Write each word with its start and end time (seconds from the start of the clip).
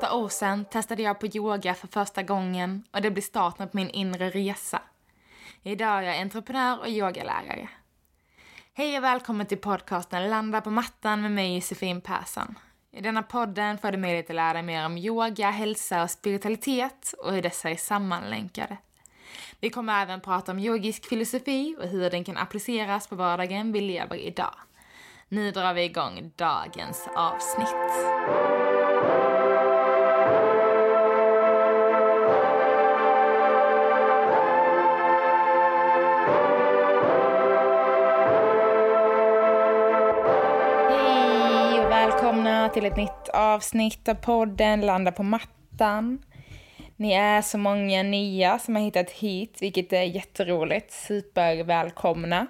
åtta 0.00 0.14
år 0.14 0.28
sedan 0.28 0.64
testade 0.64 1.02
jag 1.02 1.20
på 1.20 1.26
yoga 1.26 1.74
för 1.74 1.88
första 1.88 2.22
gången 2.22 2.84
och 2.90 3.02
det 3.02 3.10
blev 3.10 3.22
starten 3.22 3.68
på 3.68 3.76
min 3.76 3.90
inre 3.90 4.30
resa. 4.30 4.82
Idag 5.62 5.98
är 5.98 6.02
jag 6.02 6.18
entreprenör 6.18 6.78
och 6.80 6.88
yogalärare. 6.88 7.68
Hej 8.74 8.98
och 8.98 9.04
välkommen 9.04 9.46
till 9.46 9.58
podcasten 9.58 10.30
Landa 10.30 10.60
på 10.60 10.70
mattan 10.70 11.22
med 11.22 11.30
mig 11.30 11.54
Josefin 11.54 12.00
Persson. 12.00 12.54
I 12.92 13.00
denna 13.00 13.22
podden 13.22 13.78
får 13.78 13.92
du 13.92 13.98
möjlighet 13.98 14.30
att 14.30 14.36
lära 14.36 14.52
dig 14.52 14.62
mer 14.62 14.86
om 14.86 14.98
yoga, 14.98 15.50
hälsa 15.50 16.02
och 16.02 16.10
spiritualitet 16.10 17.14
och 17.18 17.32
hur 17.32 17.42
dessa 17.42 17.70
är 17.70 17.76
sammanlänkade. 17.76 18.76
Vi 19.60 19.70
kommer 19.70 20.02
även 20.02 20.20
prata 20.20 20.52
om 20.52 20.58
yogisk 20.58 21.08
filosofi 21.08 21.76
och 21.78 21.88
hur 21.88 22.10
den 22.10 22.24
kan 22.24 22.36
appliceras 22.36 23.06
på 23.06 23.16
vardagen 23.16 23.72
vi 23.72 23.80
lever 23.80 24.16
idag. 24.16 24.54
Nu 25.28 25.50
drar 25.50 25.74
vi 25.74 25.82
igång 25.82 26.32
dagens 26.36 27.08
avsnitt. 27.16 28.69
Välkomna 42.60 42.74
till 42.74 42.92
ett 42.92 42.96
nytt 42.96 43.28
avsnitt 43.28 44.08
av 44.08 44.14
podden 44.14 44.80
Landa 44.80 45.12
på 45.12 45.22
mattan. 45.22 46.22
Ni 46.96 47.12
är 47.12 47.42
så 47.42 47.58
många 47.58 48.02
nya 48.02 48.58
som 48.58 48.76
har 48.76 48.82
hittat 48.82 49.10
hit, 49.10 49.58
vilket 49.60 49.92
är 49.92 50.02
jätteroligt. 50.02 50.92
Supervälkomna. 50.92 52.46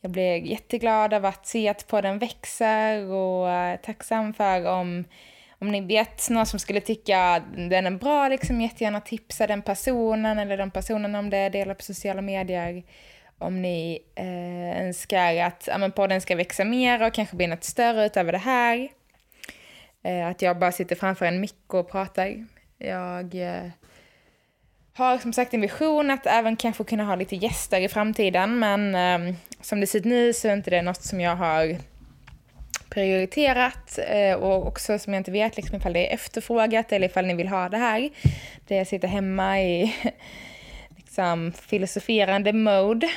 Jag 0.00 0.10
blir 0.10 0.36
jätteglad 0.36 1.14
av 1.14 1.24
att 1.24 1.46
se 1.46 1.68
att 1.68 1.86
podden 1.86 2.18
växer 2.18 3.04
och 3.10 3.50
eh, 3.50 3.80
tacksam 3.80 4.34
för 4.34 4.66
om, 4.66 5.04
om 5.58 5.68
ni 5.68 5.80
vet 5.80 6.30
någon 6.30 6.46
som 6.46 6.58
skulle 6.58 6.80
tycka 6.80 7.42
den 7.56 7.86
är 7.86 7.90
bra, 7.90 8.28
liksom 8.28 8.60
jättegärna 8.60 9.00
tipsa 9.00 9.46
den 9.46 9.62
personen 9.62 10.38
eller 10.38 10.56
den 10.56 10.70
personen 10.70 11.14
om 11.14 11.30
det, 11.30 11.48
dela 11.48 11.74
på 11.74 11.82
sociala 11.82 12.22
medier. 12.22 12.82
Om 13.38 13.62
ni 13.62 14.02
eh, 14.14 14.86
önskar 14.86 15.36
att 15.36 15.64
ja, 15.66 15.78
men 15.78 15.92
podden 15.92 16.20
ska 16.20 16.36
växa 16.36 16.64
mer 16.64 17.02
och 17.06 17.14
kanske 17.14 17.36
bli 17.36 17.46
något 17.46 17.64
större 17.64 18.06
utöver 18.06 18.32
det 18.32 18.38
här. 18.38 18.88
Eh, 20.06 20.28
att 20.28 20.42
jag 20.42 20.58
bara 20.58 20.72
sitter 20.72 20.96
framför 20.96 21.26
en 21.26 21.40
mick 21.40 21.74
och 21.74 21.90
pratar. 21.90 22.46
Jag 22.78 23.34
eh, 23.34 23.70
har 24.94 25.18
som 25.18 25.32
sagt 25.32 25.54
en 25.54 25.60
vision 25.60 26.10
att 26.10 26.26
även 26.26 26.56
kanske 26.56 26.84
kunna 26.84 27.04
ha 27.04 27.14
lite 27.14 27.36
gäster 27.36 27.80
i 27.80 27.88
framtiden, 27.88 28.58
men 28.58 28.94
eh, 28.94 29.34
som 29.60 29.80
det 29.80 29.86
ser 29.86 29.98
ut 29.98 30.04
nu 30.04 30.32
så 30.32 30.48
är 30.48 30.52
inte 30.52 30.70
det 30.70 30.82
något 30.82 31.02
som 31.02 31.20
jag 31.20 31.36
har 31.36 31.76
prioriterat 32.88 33.98
eh, 34.08 34.34
och 34.34 34.66
också 34.66 34.98
som 34.98 35.12
jag 35.12 35.20
inte 35.20 35.30
vet 35.30 35.56
liksom 35.56 35.76
ifall 35.76 35.92
det 35.92 36.10
är 36.10 36.14
efterfrågat 36.14 36.92
eller 36.92 37.06
ifall 37.06 37.26
ni 37.26 37.34
vill 37.34 37.48
ha 37.48 37.68
det 37.68 37.78
här. 37.78 38.10
Det 38.66 38.76
jag 38.76 38.86
sitter 38.86 39.08
hemma 39.08 39.60
i 39.60 39.94
liksom 40.96 41.52
filosoferande 41.52 42.52
mode. 42.52 43.10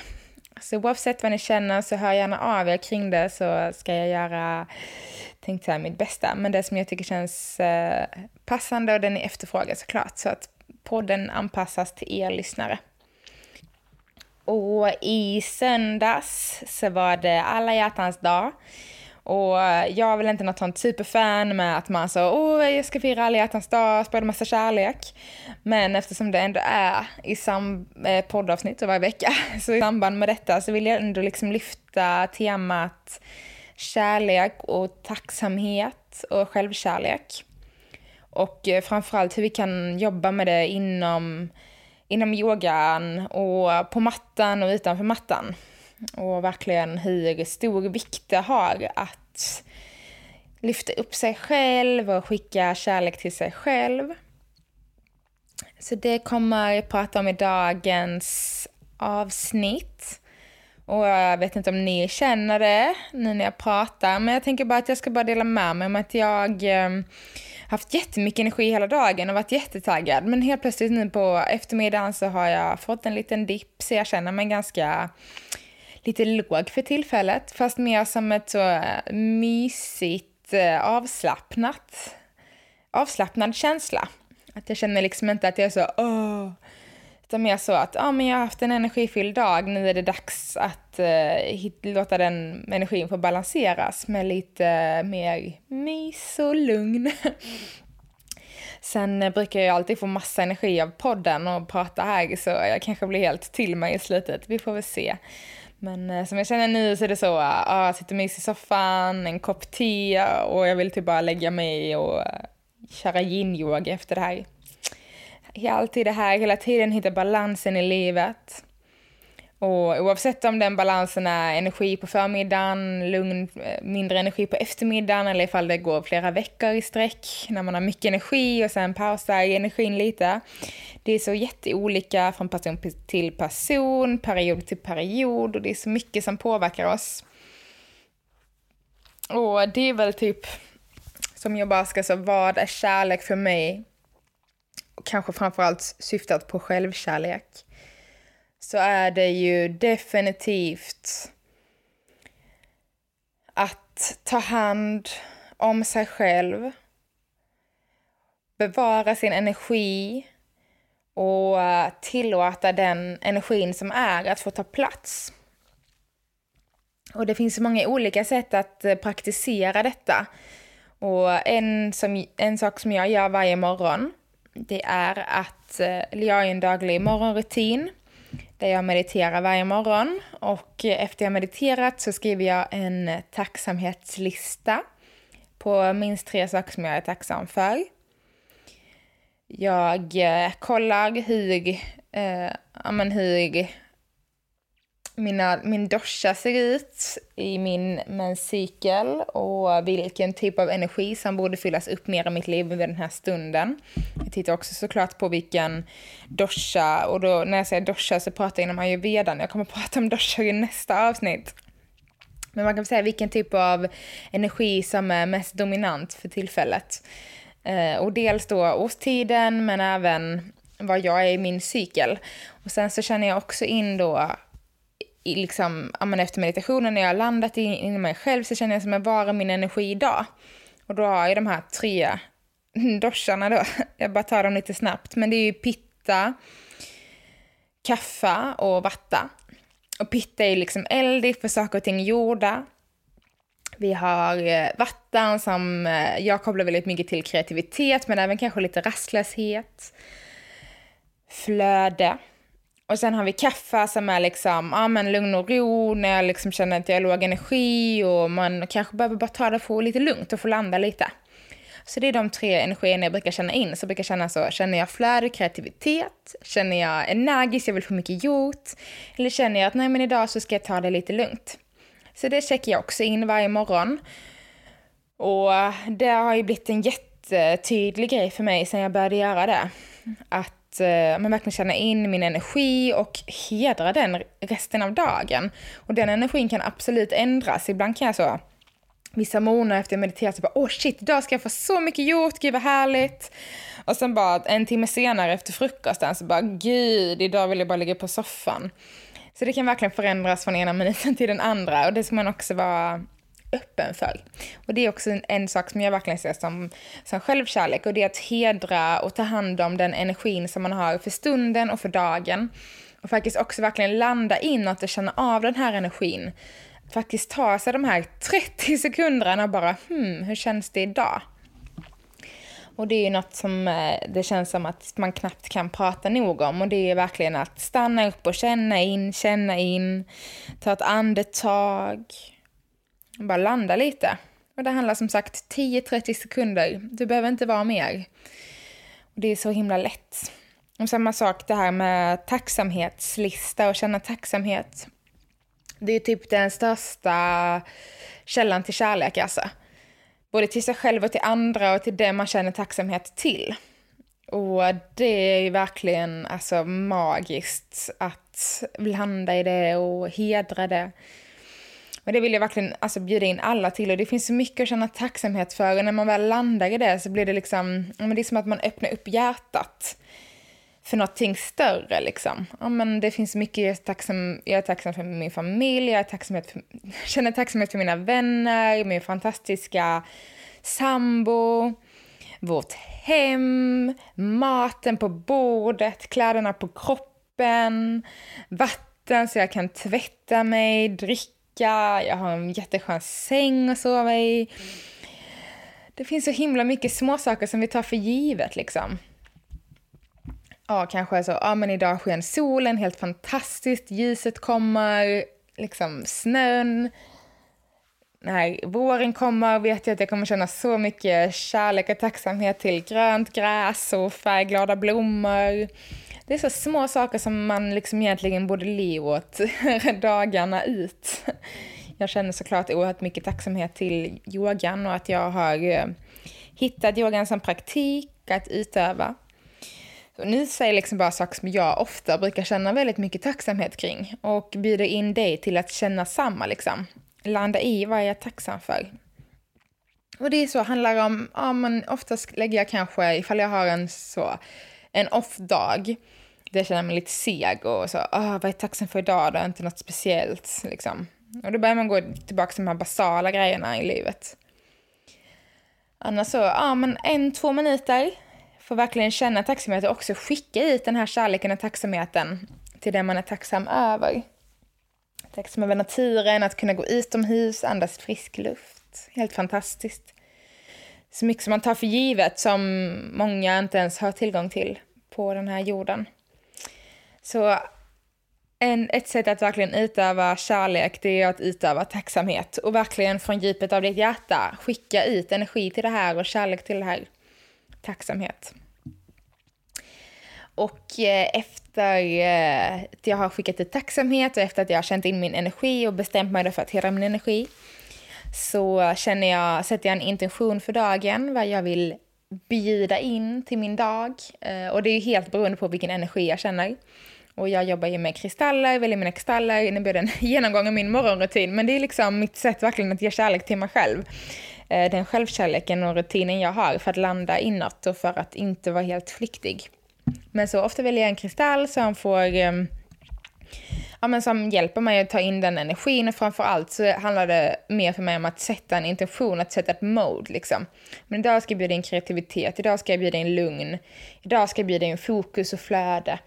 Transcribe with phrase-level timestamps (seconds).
[0.62, 4.08] Så oavsett vad ni känner så hör gärna av er kring det så ska jag
[4.08, 4.68] göra
[5.50, 8.06] tänkte säga mitt bästa, men det som jag tycker känns eh,
[8.46, 10.18] passande och den är efterfrågad såklart.
[10.18, 10.50] Så att
[10.84, 12.80] podden anpassas till er lyssnare.
[14.46, 18.52] Och i söndags så var det alla hjärtans dag.
[19.24, 19.58] Och
[19.90, 23.26] jag är väl inte något sånt superfan med att man så, åh, jag ska fira
[23.26, 25.16] alla hjärtans dag, sprida massa kärlek.
[25.64, 30.30] Men eftersom det ändå är i sam eh, poddavsnitt varje vecka, så i samband med
[30.30, 33.20] detta så vill jag ändå liksom lyfta temat
[33.80, 37.46] kärlek och tacksamhet och självkärlek.
[38.20, 41.50] Och eh, framförallt hur vi kan jobba med det inom,
[42.08, 45.56] inom yogan och på mattan och utanför mattan.
[46.18, 49.64] Och verkligen hur stor vikt det har att
[50.60, 54.14] lyfta upp sig själv och skicka kärlek till sig själv.
[55.80, 58.68] Så det kommer jag prata om i dagens
[58.98, 60.19] avsnitt.
[60.90, 64.66] Och jag vet inte om ni känner det nu när jag pratar, men jag tänker
[64.66, 66.90] bara att jag ska bara dela med mig om att jag eh,
[67.68, 70.26] haft jättemycket energi hela dagen och varit jättetaggad.
[70.26, 74.08] Men helt plötsligt nu på eftermiddagen så har jag fått en liten dipp så jag
[74.08, 75.10] känner mig ganska
[76.04, 77.52] lite låg för tillfället.
[77.52, 82.16] Fast mer som ett så mysigt, eh, avslappnat,
[82.92, 84.08] avslappnad känsla.
[84.54, 86.52] Att jag känner liksom inte att jag är så åh,
[87.30, 90.02] utan mer så att ja, men jag har haft en energifylld dag, nu är det
[90.02, 97.12] dags att eh, låta den energin få balanseras med lite mer mys och lugn.
[98.82, 102.82] Sen eh, brukar jag alltid få massa energi av podden och prata här så jag
[102.82, 104.42] kanske blir helt till mig i slutet.
[104.48, 105.18] Vi får väl se.
[105.80, 108.42] Men eh, som jag känner nu så är det så, ah, jag sitter mys i
[108.42, 112.42] soffan, en kopp te och jag vill typ bara lägga mig och eh,
[112.90, 114.46] köra yin-yoga efter det här
[115.70, 118.64] alltid det här, hela tiden hitta balansen i livet.
[119.60, 125.28] Och oavsett om den balansen är energi på förmiddagen, lugn, eh, mindre energi på eftermiddagen
[125.28, 128.94] eller ifall det går flera veckor i sträck när man har mycket energi och sen
[128.94, 130.40] pausar energin lite.
[131.04, 132.78] Det är så jätteolika från person
[133.08, 137.24] till person, period till period och det är så mycket som påverkar oss.
[139.30, 140.48] Och det är väl typ
[141.36, 143.84] som jag bara ska säga, vad är kärlek för mig?
[145.06, 147.46] Kanske framförallt syftat på självkärlek,
[148.60, 151.32] så är det ju definitivt
[153.54, 155.10] att ta hand
[155.58, 156.72] om sig själv,
[158.58, 160.28] bevara sin energi
[161.14, 165.34] och eh, tillåta den energin som är att få ta plats.
[167.14, 170.26] Och det finns många olika sätt att eh, praktisera detta.
[171.00, 174.14] Och en, som, en sak som jag gör varje morgon
[174.68, 177.90] det är att eh, jag har en daglig morgonrutin
[178.58, 184.84] där jag mediterar varje morgon och efter jag mediterat så skriver jag en tacksamhetslista
[185.58, 187.84] på minst tre saker som jag är tacksam för.
[189.48, 191.68] Jag eh, kollar hur,
[192.12, 192.52] eh,
[192.84, 193.68] ja, men hur
[195.20, 201.58] mina, min dosha ser ut i min menscykel och vilken typ av energi som borde
[201.58, 203.80] fyllas upp mer i mitt liv vid den här stunden.
[204.24, 205.84] Jag tittar också såklart på vilken
[206.28, 209.40] dosha, och då när jag säger dosha så pratar jag inom ayurvedan.
[209.40, 211.56] Jag kommer att prata om dosha i nästa avsnitt.
[212.54, 213.88] Men man kan säga vilken typ av
[214.32, 217.04] energi som är mest dominant för tillfället.
[217.64, 222.20] Eh, och dels då årstiden men även vad jag är i min cykel.
[222.64, 224.32] Och sen så känner jag också in då
[225.24, 228.76] i liksom, men efter meditationen när jag har landat in, i mig själv så känner
[228.76, 230.26] jag som att var är min energi idag?
[230.88, 232.10] Och då har jag de här tre
[233.02, 233.64] doscharna då.
[233.98, 235.16] Jag bara tar dem lite snabbt.
[235.16, 236.34] Men det är ju pitta,
[237.84, 239.30] kaffa och vatta.
[240.00, 242.66] Och pitta är liksom eldigt för saker och ting gjorda.
[243.78, 248.38] Vi har eh, vatten vattan som eh, jag kopplar väldigt mycket till kreativitet men även
[248.38, 249.94] kanske lite rastlöshet.
[251.30, 252.18] Flöde.
[252.90, 256.26] Och sen har vi kaffe som är liksom, ja men lugn och ro när jag
[256.26, 259.82] liksom känner att jag har låg energi och man kanske behöver bara ta det för
[259.82, 261.12] lite lugnt och få landa lite.
[261.86, 263.76] Så det är de tre energierna jag brukar känna in.
[263.76, 266.36] Så jag brukar känna så, känner jag flöde, kreativitet?
[266.42, 268.70] Känner jag energisk, jag vill få mycket gjort?
[269.18, 271.58] Eller känner jag att nej men idag så ska jag ta det lite lugnt?
[272.16, 274.00] Så det checkar jag också in varje morgon.
[275.18, 275.52] Och
[275.88, 279.70] det har ju blivit en jättetydlig grej för mig sen jag började göra det.
[280.30, 285.52] Att Eh, man verkligen känna in min energi och hedra den resten av dagen.
[285.76, 287.70] Och den energin kan absolut ändras.
[287.70, 288.40] Ibland kan jag så
[289.14, 291.80] vissa månader efter jag mediterat så bara åh oh shit, idag ska jag få så
[291.80, 293.32] mycket gjort, gud vad härligt.
[293.86, 297.76] Och sen bara en timme senare efter frukosten så bara gud, idag vill jag bara
[297.76, 298.72] ligga på soffan.
[299.40, 302.28] Så det kan verkligen förändras från ena minuten till den andra och det ska man
[302.28, 303.02] också vara
[303.52, 304.22] öppen för.
[304.68, 306.70] Och det är också en, en, sak som jag verkligen ser som,
[307.04, 310.72] som självkärlek och det är att hedra och ta hand om den energin som man
[310.72, 312.50] har för stunden och för dagen.
[313.02, 316.32] Och faktiskt också verkligen landa inåt och känna av den här energin.
[316.94, 321.22] Faktiskt ta sig de här 30 sekunderna och bara hmm, hur känns det idag?
[322.80, 326.10] Och det är ju något som eh, det känns som att man knappt kan prata
[326.10, 330.06] nog om och det är verkligen att stanna upp och känna in, känna in,
[330.60, 332.06] ta ett andetag,
[333.28, 334.18] bara landa lite.
[334.58, 336.80] Och det handlar som sagt 10-30 sekunder.
[336.92, 338.06] Du behöver inte vara mer.
[339.16, 340.32] Och det är så himla lätt.
[340.80, 344.88] Och samma sak det här med tacksamhetslista och känna tacksamhet.
[345.80, 347.62] Det är typ den största
[348.26, 349.42] källan till kärlek alltså.
[350.32, 353.56] Både till sig själv och till andra och till det man känner tacksamhet till.
[354.28, 354.62] Och
[354.96, 360.92] det är ju verkligen alltså magiskt att landa i det och hedra det.
[362.04, 364.64] Och det vill jag verkligen alltså, bjuda in alla till och det finns så mycket
[364.64, 367.86] att känna tacksamhet för och när man väl landar i det så blir det liksom,
[367.98, 369.98] ja, men det är som att man öppnar upp hjärtat
[370.84, 372.46] för någonting större liksom.
[372.60, 376.00] Ja, men det finns mycket jag är tacksam, jag är tacksam för min familj, jag
[376.00, 376.62] är tacksamhet för,
[377.06, 380.04] känner tacksamhet för mina vänner, min fantastiska
[380.62, 381.74] sambo,
[382.40, 388.04] vårt hem, maten på bordet, kläderna på kroppen,
[388.50, 394.16] vatten så jag kan tvätta mig, dricka vecka, jag har en jätteskön säng att sova
[394.16, 394.48] i.
[395.96, 398.98] Det finns så himla mycket små saker som vi tar för givet liksom.
[400.68, 405.24] Ja, kanske så, ja men idag sken solen helt fantastiskt, ljuset kommer,
[405.58, 406.90] liksom snön.
[408.22, 412.84] När våren kommer vet jag att jag kommer känna så mycket kärlek och tacksamhet till
[412.84, 415.68] grönt gräs och färgglada blommor.
[416.30, 419.40] Det är så små saker som man liksom egentligen borde le åt
[420.02, 421.26] dagarna ut.
[421.98, 425.86] Jag känner såklart oerhört mycket tacksamhet till yogan och att jag har eh,
[426.56, 429.16] hittat yogan som praktik att utöva.
[430.18, 434.16] Nu säger jag liksom bara saker som jag ofta brukar känna väldigt mycket tacksamhet kring
[434.22, 436.86] och bjuder in dig till att känna samma liksom.
[437.24, 438.92] Landa i vad jag är tacksam för.
[440.20, 443.68] Och det är så, handlar om, ja men oftast lägger jag kanske, ifall jag har
[443.68, 444.40] en så,
[444.92, 445.96] en off-dag,
[446.52, 449.40] det känner man lite seg och så, ah, vad är tacksam för idag då?
[449.40, 451.08] Inte något speciellt liksom.
[451.44, 454.38] Och då börjar man gå tillbaka till de här basala grejerna i livet.
[455.98, 458.12] Annars så, ja men en, två minuter.
[458.60, 462.48] Får verkligen känna tacksamhet och också skicka ut den här kärleken och tacksamheten
[462.80, 464.22] till det man är tacksam över.
[465.36, 469.10] Tacksam över naturen, att kunna gå utomhus, andas frisk luft.
[469.12, 470.14] Helt fantastiskt.
[471.12, 474.80] Så mycket som man tar för givet som många inte ens har tillgång till
[475.10, 476.06] på den här jorden.
[477.32, 477.60] Så
[478.60, 483.40] en, ett sätt att verkligen utöva kärlek det är att utöva tacksamhet och verkligen från
[483.40, 487.06] djupet av ditt hjärta skicka ut energi till det här och kärlek till det här.
[487.82, 488.54] Tacksamhet.
[490.56, 494.84] Och eh, efter eh, att jag har skickat ut tacksamhet och efter att jag har
[494.84, 497.48] känt in min energi och bestämt mig för att hela min energi
[498.34, 501.96] så känner jag, sätter jag en intention för dagen, vad jag vill
[502.50, 504.14] bjuda in till min dag.
[504.42, 506.76] Eh, och det är helt beroende på vilken energi jag känner.
[507.40, 510.74] Och jag jobbar ju med kristaller, väljer mina kristaller, nu blir det en genomgång av
[510.74, 514.04] min morgonrutin, men det är liksom mitt sätt verkligen att ge kärlek till mig själv.
[514.70, 518.72] Eh, den självkärleken och rutinen jag har för att landa inåt och för att inte
[518.72, 519.70] vara helt flyktig.
[520.32, 522.68] Men så ofta väljer jag en kristall som får ehm,
[524.02, 527.28] ja, men som hjälper mig att ta in den energin och framför allt så handlar
[527.28, 530.66] det mer för mig om att sätta en intention, att sätta ett mode liksom.
[531.08, 533.78] Men idag ska jag bjuda in kreativitet, idag ska jag bjuda in lugn,
[534.22, 536.20] idag ska jag bjuda in fokus och flöde.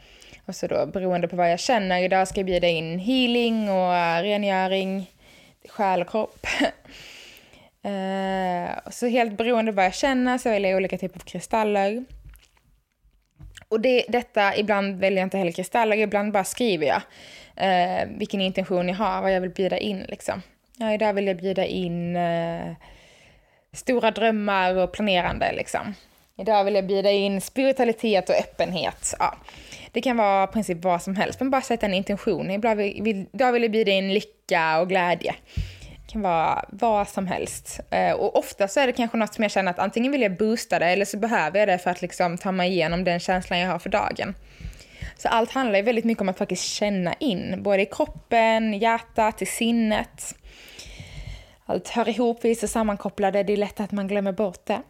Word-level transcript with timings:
Och 0.47 0.57
så 0.57 0.67
då 0.67 0.87
beroende 0.87 1.29
på 1.29 1.37
vad 1.37 1.51
jag 1.51 1.61
känner, 1.61 2.03
idag 2.03 2.29
ska 2.29 2.41
jag 2.41 2.47
bjuda 2.47 2.69
in 2.69 2.99
healing 2.99 3.71
och 3.71 3.95
eh, 3.95 4.23
rengöring, 4.23 5.11
själ 5.69 6.01
och 6.01 6.11
kropp. 6.11 6.47
uh, 7.87 8.91
så 8.91 9.07
helt 9.07 9.37
beroende 9.37 9.73
på 9.73 9.77
vad 9.77 9.85
jag 9.85 9.95
känner 9.95 10.39
så 10.39 10.51
väljer 10.51 10.71
jag 10.71 10.77
olika 10.77 10.99
typer 10.99 11.21
av 11.21 11.25
kristaller. 11.25 12.05
Och 13.69 13.81
det, 13.81 14.05
detta, 14.09 14.57
ibland 14.57 14.97
väljer 14.97 15.19
jag 15.19 15.27
inte 15.27 15.39
heller 15.39 15.53
kristaller, 15.53 15.97
ibland 15.97 16.33
bara 16.33 16.45
skriver 16.45 16.87
jag 16.87 17.03
uh, 17.63 18.19
vilken 18.19 18.41
intention 18.41 18.89
jag 18.89 18.97
har, 18.97 19.23
vad 19.23 19.33
jag 19.33 19.41
vill 19.41 19.51
bjuda 19.51 19.79
in 19.79 20.07
liksom. 20.09 20.43
Ja, 20.77 20.93
idag 20.93 21.15
vill 21.15 21.27
jag 21.27 21.37
bjuda 21.37 21.65
in 21.65 22.17
uh, 22.17 22.75
stora 23.73 24.11
drömmar 24.11 24.75
och 24.75 24.93
planerande 24.93 25.53
liksom. 25.53 25.95
Idag 26.37 26.65
vill 26.65 26.75
jag 26.75 26.87
bjuda 26.87 27.11
in 27.11 27.41
spiritualitet 27.41 28.29
och 28.29 28.35
öppenhet. 28.35 29.15
Ja. 29.19 29.35
Det 29.93 30.01
kan 30.01 30.17
vara 30.17 30.45
i 30.45 30.47
princip 30.47 30.85
vad 30.85 31.03
som 31.03 31.17
helst, 31.17 31.41
men 31.41 31.51
bara 31.51 31.63
sätta 31.63 31.87
en 31.87 31.95
intention. 31.95 32.51
Ibland 32.51 32.79
vill, 32.79 33.27
idag 33.33 33.53
vill 33.53 33.63
jag 33.63 33.73
bjuda 33.73 33.93
in 33.93 34.15
lycka 34.15 34.81
och 34.81 34.89
glädje 34.89 35.35
Det 36.07 36.13
kan 36.13 36.23
vara 36.23 36.65
vad 36.69 37.09
som 37.09 37.27
helst. 37.27 37.81
Eh, 37.91 38.13
och 38.13 38.39
ofta 38.39 38.69
så 38.69 38.81
är 38.81 38.87
det 38.87 38.93
kanske 38.93 39.17
något 39.17 39.35
som 39.35 39.43
jag 39.43 39.51
känner 39.51 39.71
att 39.71 39.79
antingen 39.79 40.13
vill 40.13 40.23
jag 40.23 40.37
boosta 40.37 40.79
det 40.79 40.87
eller 40.87 41.05
så 41.05 41.17
behöver 41.17 41.59
jag 41.59 41.69
det 41.69 41.79
för 41.79 41.91
att 41.91 42.03
liksom 42.03 42.39
ta 42.39 42.53
mig 42.53 42.71
igenom 42.71 43.05
den 43.05 43.21
känslan 43.21 43.59
jag 43.59 43.71
har 43.71 43.79
för 43.79 43.91
dagen. 43.91 44.35
Så 45.17 45.29
allt 45.29 45.51
handlar 45.51 45.79
ju 45.79 45.83
väldigt 45.83 46.05
mycket 46.05 46.23
om 46.23 46.29
att 46.29 46.39
faktiskt 46.39 46.65
känna 46.65 47.15
in, 47.15 47.63
både 47.63 47.83
i 47.83 47.87
kroppen, 47.87 48.73
hjärtat, 48.73 49.43
i 49.43 49.47
sinnet. 49.47 50.35
Allt 51.67 51.89
hör 51.89 52.09
ihop, 52.09 52.39
vi 52.43 52.51
är 52.51 52.55
så 52.55 52.69
sammankopplade, 52.69 53.43
det 53.43 53.53
är 53.53 53.57
lätt 53.57 53.81
att 53.81 53.93
man 53.93 54.09
glömmer 54.09 54.33
bort 54.33 54.67
det. 54.67 54.83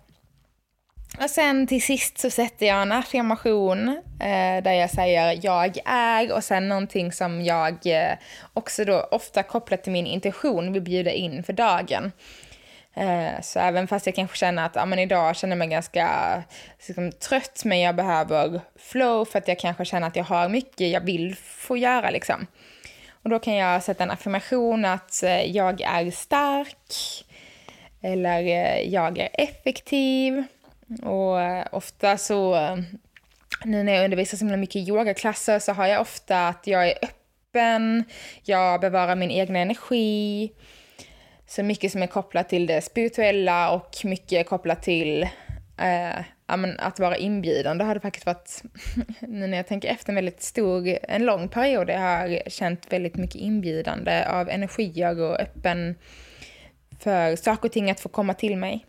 Och 1.20 1.30
sen 1.30 1.66
till 1.66 1.82
sist 1.82 2.18
så 2.18 2.30
sätter 2.30 2.66
jag 2.66 2.82
en 2.82 2.92
affirmation 2.92 3.88
eh, 4.20 4.62
där 4.62 4.72
jag 4.72 4.90
säger 4.90 5.38
jag 5.42 5.78
är 5.84 6.32
och 6.32 6.44
sen 6.44 6.68
någonting 6.68 7.12
som 7.12 7.44
jag 7.44 7.86
eh, 7.86 8.12
också 8.54 8.84
då 8.84 9.08
ofta 9.10 9.42
kopplat 9.42 9.82
till 9.82 9.92
min 9.92 10.06
intention 10.06 10.72
vill 10.72 10.82
bjuda 10.82 11.10
in 11.10 11.42
för 11.42 11.52
dagen. 11.52 12.12
Eh, 12.94 13.40
så 13.42 13.58
även 13.58 13.88
fast 13.88 14.06
jag 14.06 14.14
kanske 14.14 14.36
känner 14.36 14.66
att 14.66 14.74
ja, 14.74 14.86
men 14.86 14.98
idag 14.98 15.36
känner 15.36 15.52
jag 15.52 15.58
mig 15.58 15.68
ganska 15.68 16.08
liksom, 16.86 17.12
trött 17.12 17.62
men 17.64 17.80
jag 17.80 17.96
behöver 17.96 18.60
flow 18.76 19.24
för 19.24 19.38
att 19.38 19.48
jag 19.48 19.58
kanske 19.58 19.84
känner 19.84 20.06
att 20.06 20.16
jag 20.16 20.24
har 20.24 20.48
mycket 20.48 20.90
jag 20.90 21.00
vill 21.00 21.36
få 21.36 21.76
göra 21.76 22.10
liksom. 22.10 22.46
Och 23.22 23.30
då 23.30 23.38
kan 23.38 23.54
jag 23.54 23.82
sätta 23.82 24.04
en 24.04 24.10
affirmation 24.10 24.84
att 24.84 25.22
eh, 25.22 25.42
jag 25.42 25.80
är 25.80 26.10
stark 26.10 27.24
eller 28.02 28.42
eh, 28.42 28.80
jag 28.80 29.18
är 29.18 29.28
effektiv 29.32 30.44
och 31.02 31.40
eh, 31.40 31.66
ofta 31.72 32.18
så, 32.18 32.54
eh, 32.54 32.76
nu 33.64 33.82
när 33.82 33.92
jag 33.94 34.04
undervisar 34.04 34.38
så 34.38 34.44
mycket 34.44 34.88
yogaklasser 34.88 35.58
så 35.58 35.72
har 35.72 35.86
jag 35.86 36.00
ofta 36.00 36.48
att 36.48 36.66
jag 36.66 36.88
är 36.88 36.94
öppen, 37.02 38.04
jag 38.42 38.80
bevarar 38.80 39.16
min 39.16 39.30
egen 39.30 39.56
energi. 39.56 40.52
Så 41.46 41.62
mycket 41.62 41.92
som 41.92 42.02
är 42.02 42.06
kopplat 42.06 42.48
till 42.48 42.66
det 42.66 42.82
spirituella 42.82 43.70
och 43.70 43.96
mycket 44.04 44.48
kopplat 44.48 44.82
till 44.82 45.22
eh, 45.78 46.24
att 46.78 47.00
vara 47.00 47.16
inbjudande 47.16 47.84
har 47.84 47.94
det 47.94 48.00
faktiskt 48.00 48.26
varit, 48.26 48.62
nu 49.20 49.46
när 49.46 49.56
jag 49.56 49.66
tänker 49.66 49.88
efter, 49.88 50.08
en 50.08 50.14
väldigt 50.14 50.42
stor, 50.42 50.98
en 51.02 51.24
lång 51.26 51.48
period. 51.48 51.90
Jag 51.90 51.98
har 51.98 52.50
känt 52.50 52.92
väldigt 52.92 53.16
mycket 53.16 53.36
inbjudande 53.36 54.24
av 54.24 54.48
energier 54.48 55.20
och 55.20 55.40
öppen 55.40 55.94
för 57.00 57.36
saker 57.36 57.68
och 57.68 57.72
ting 57.72 57.90
att 57.90 58.00
få 58.00 58.08
komma 58.08 58.34
till 58.34 58.56
mig. 58.56 58.86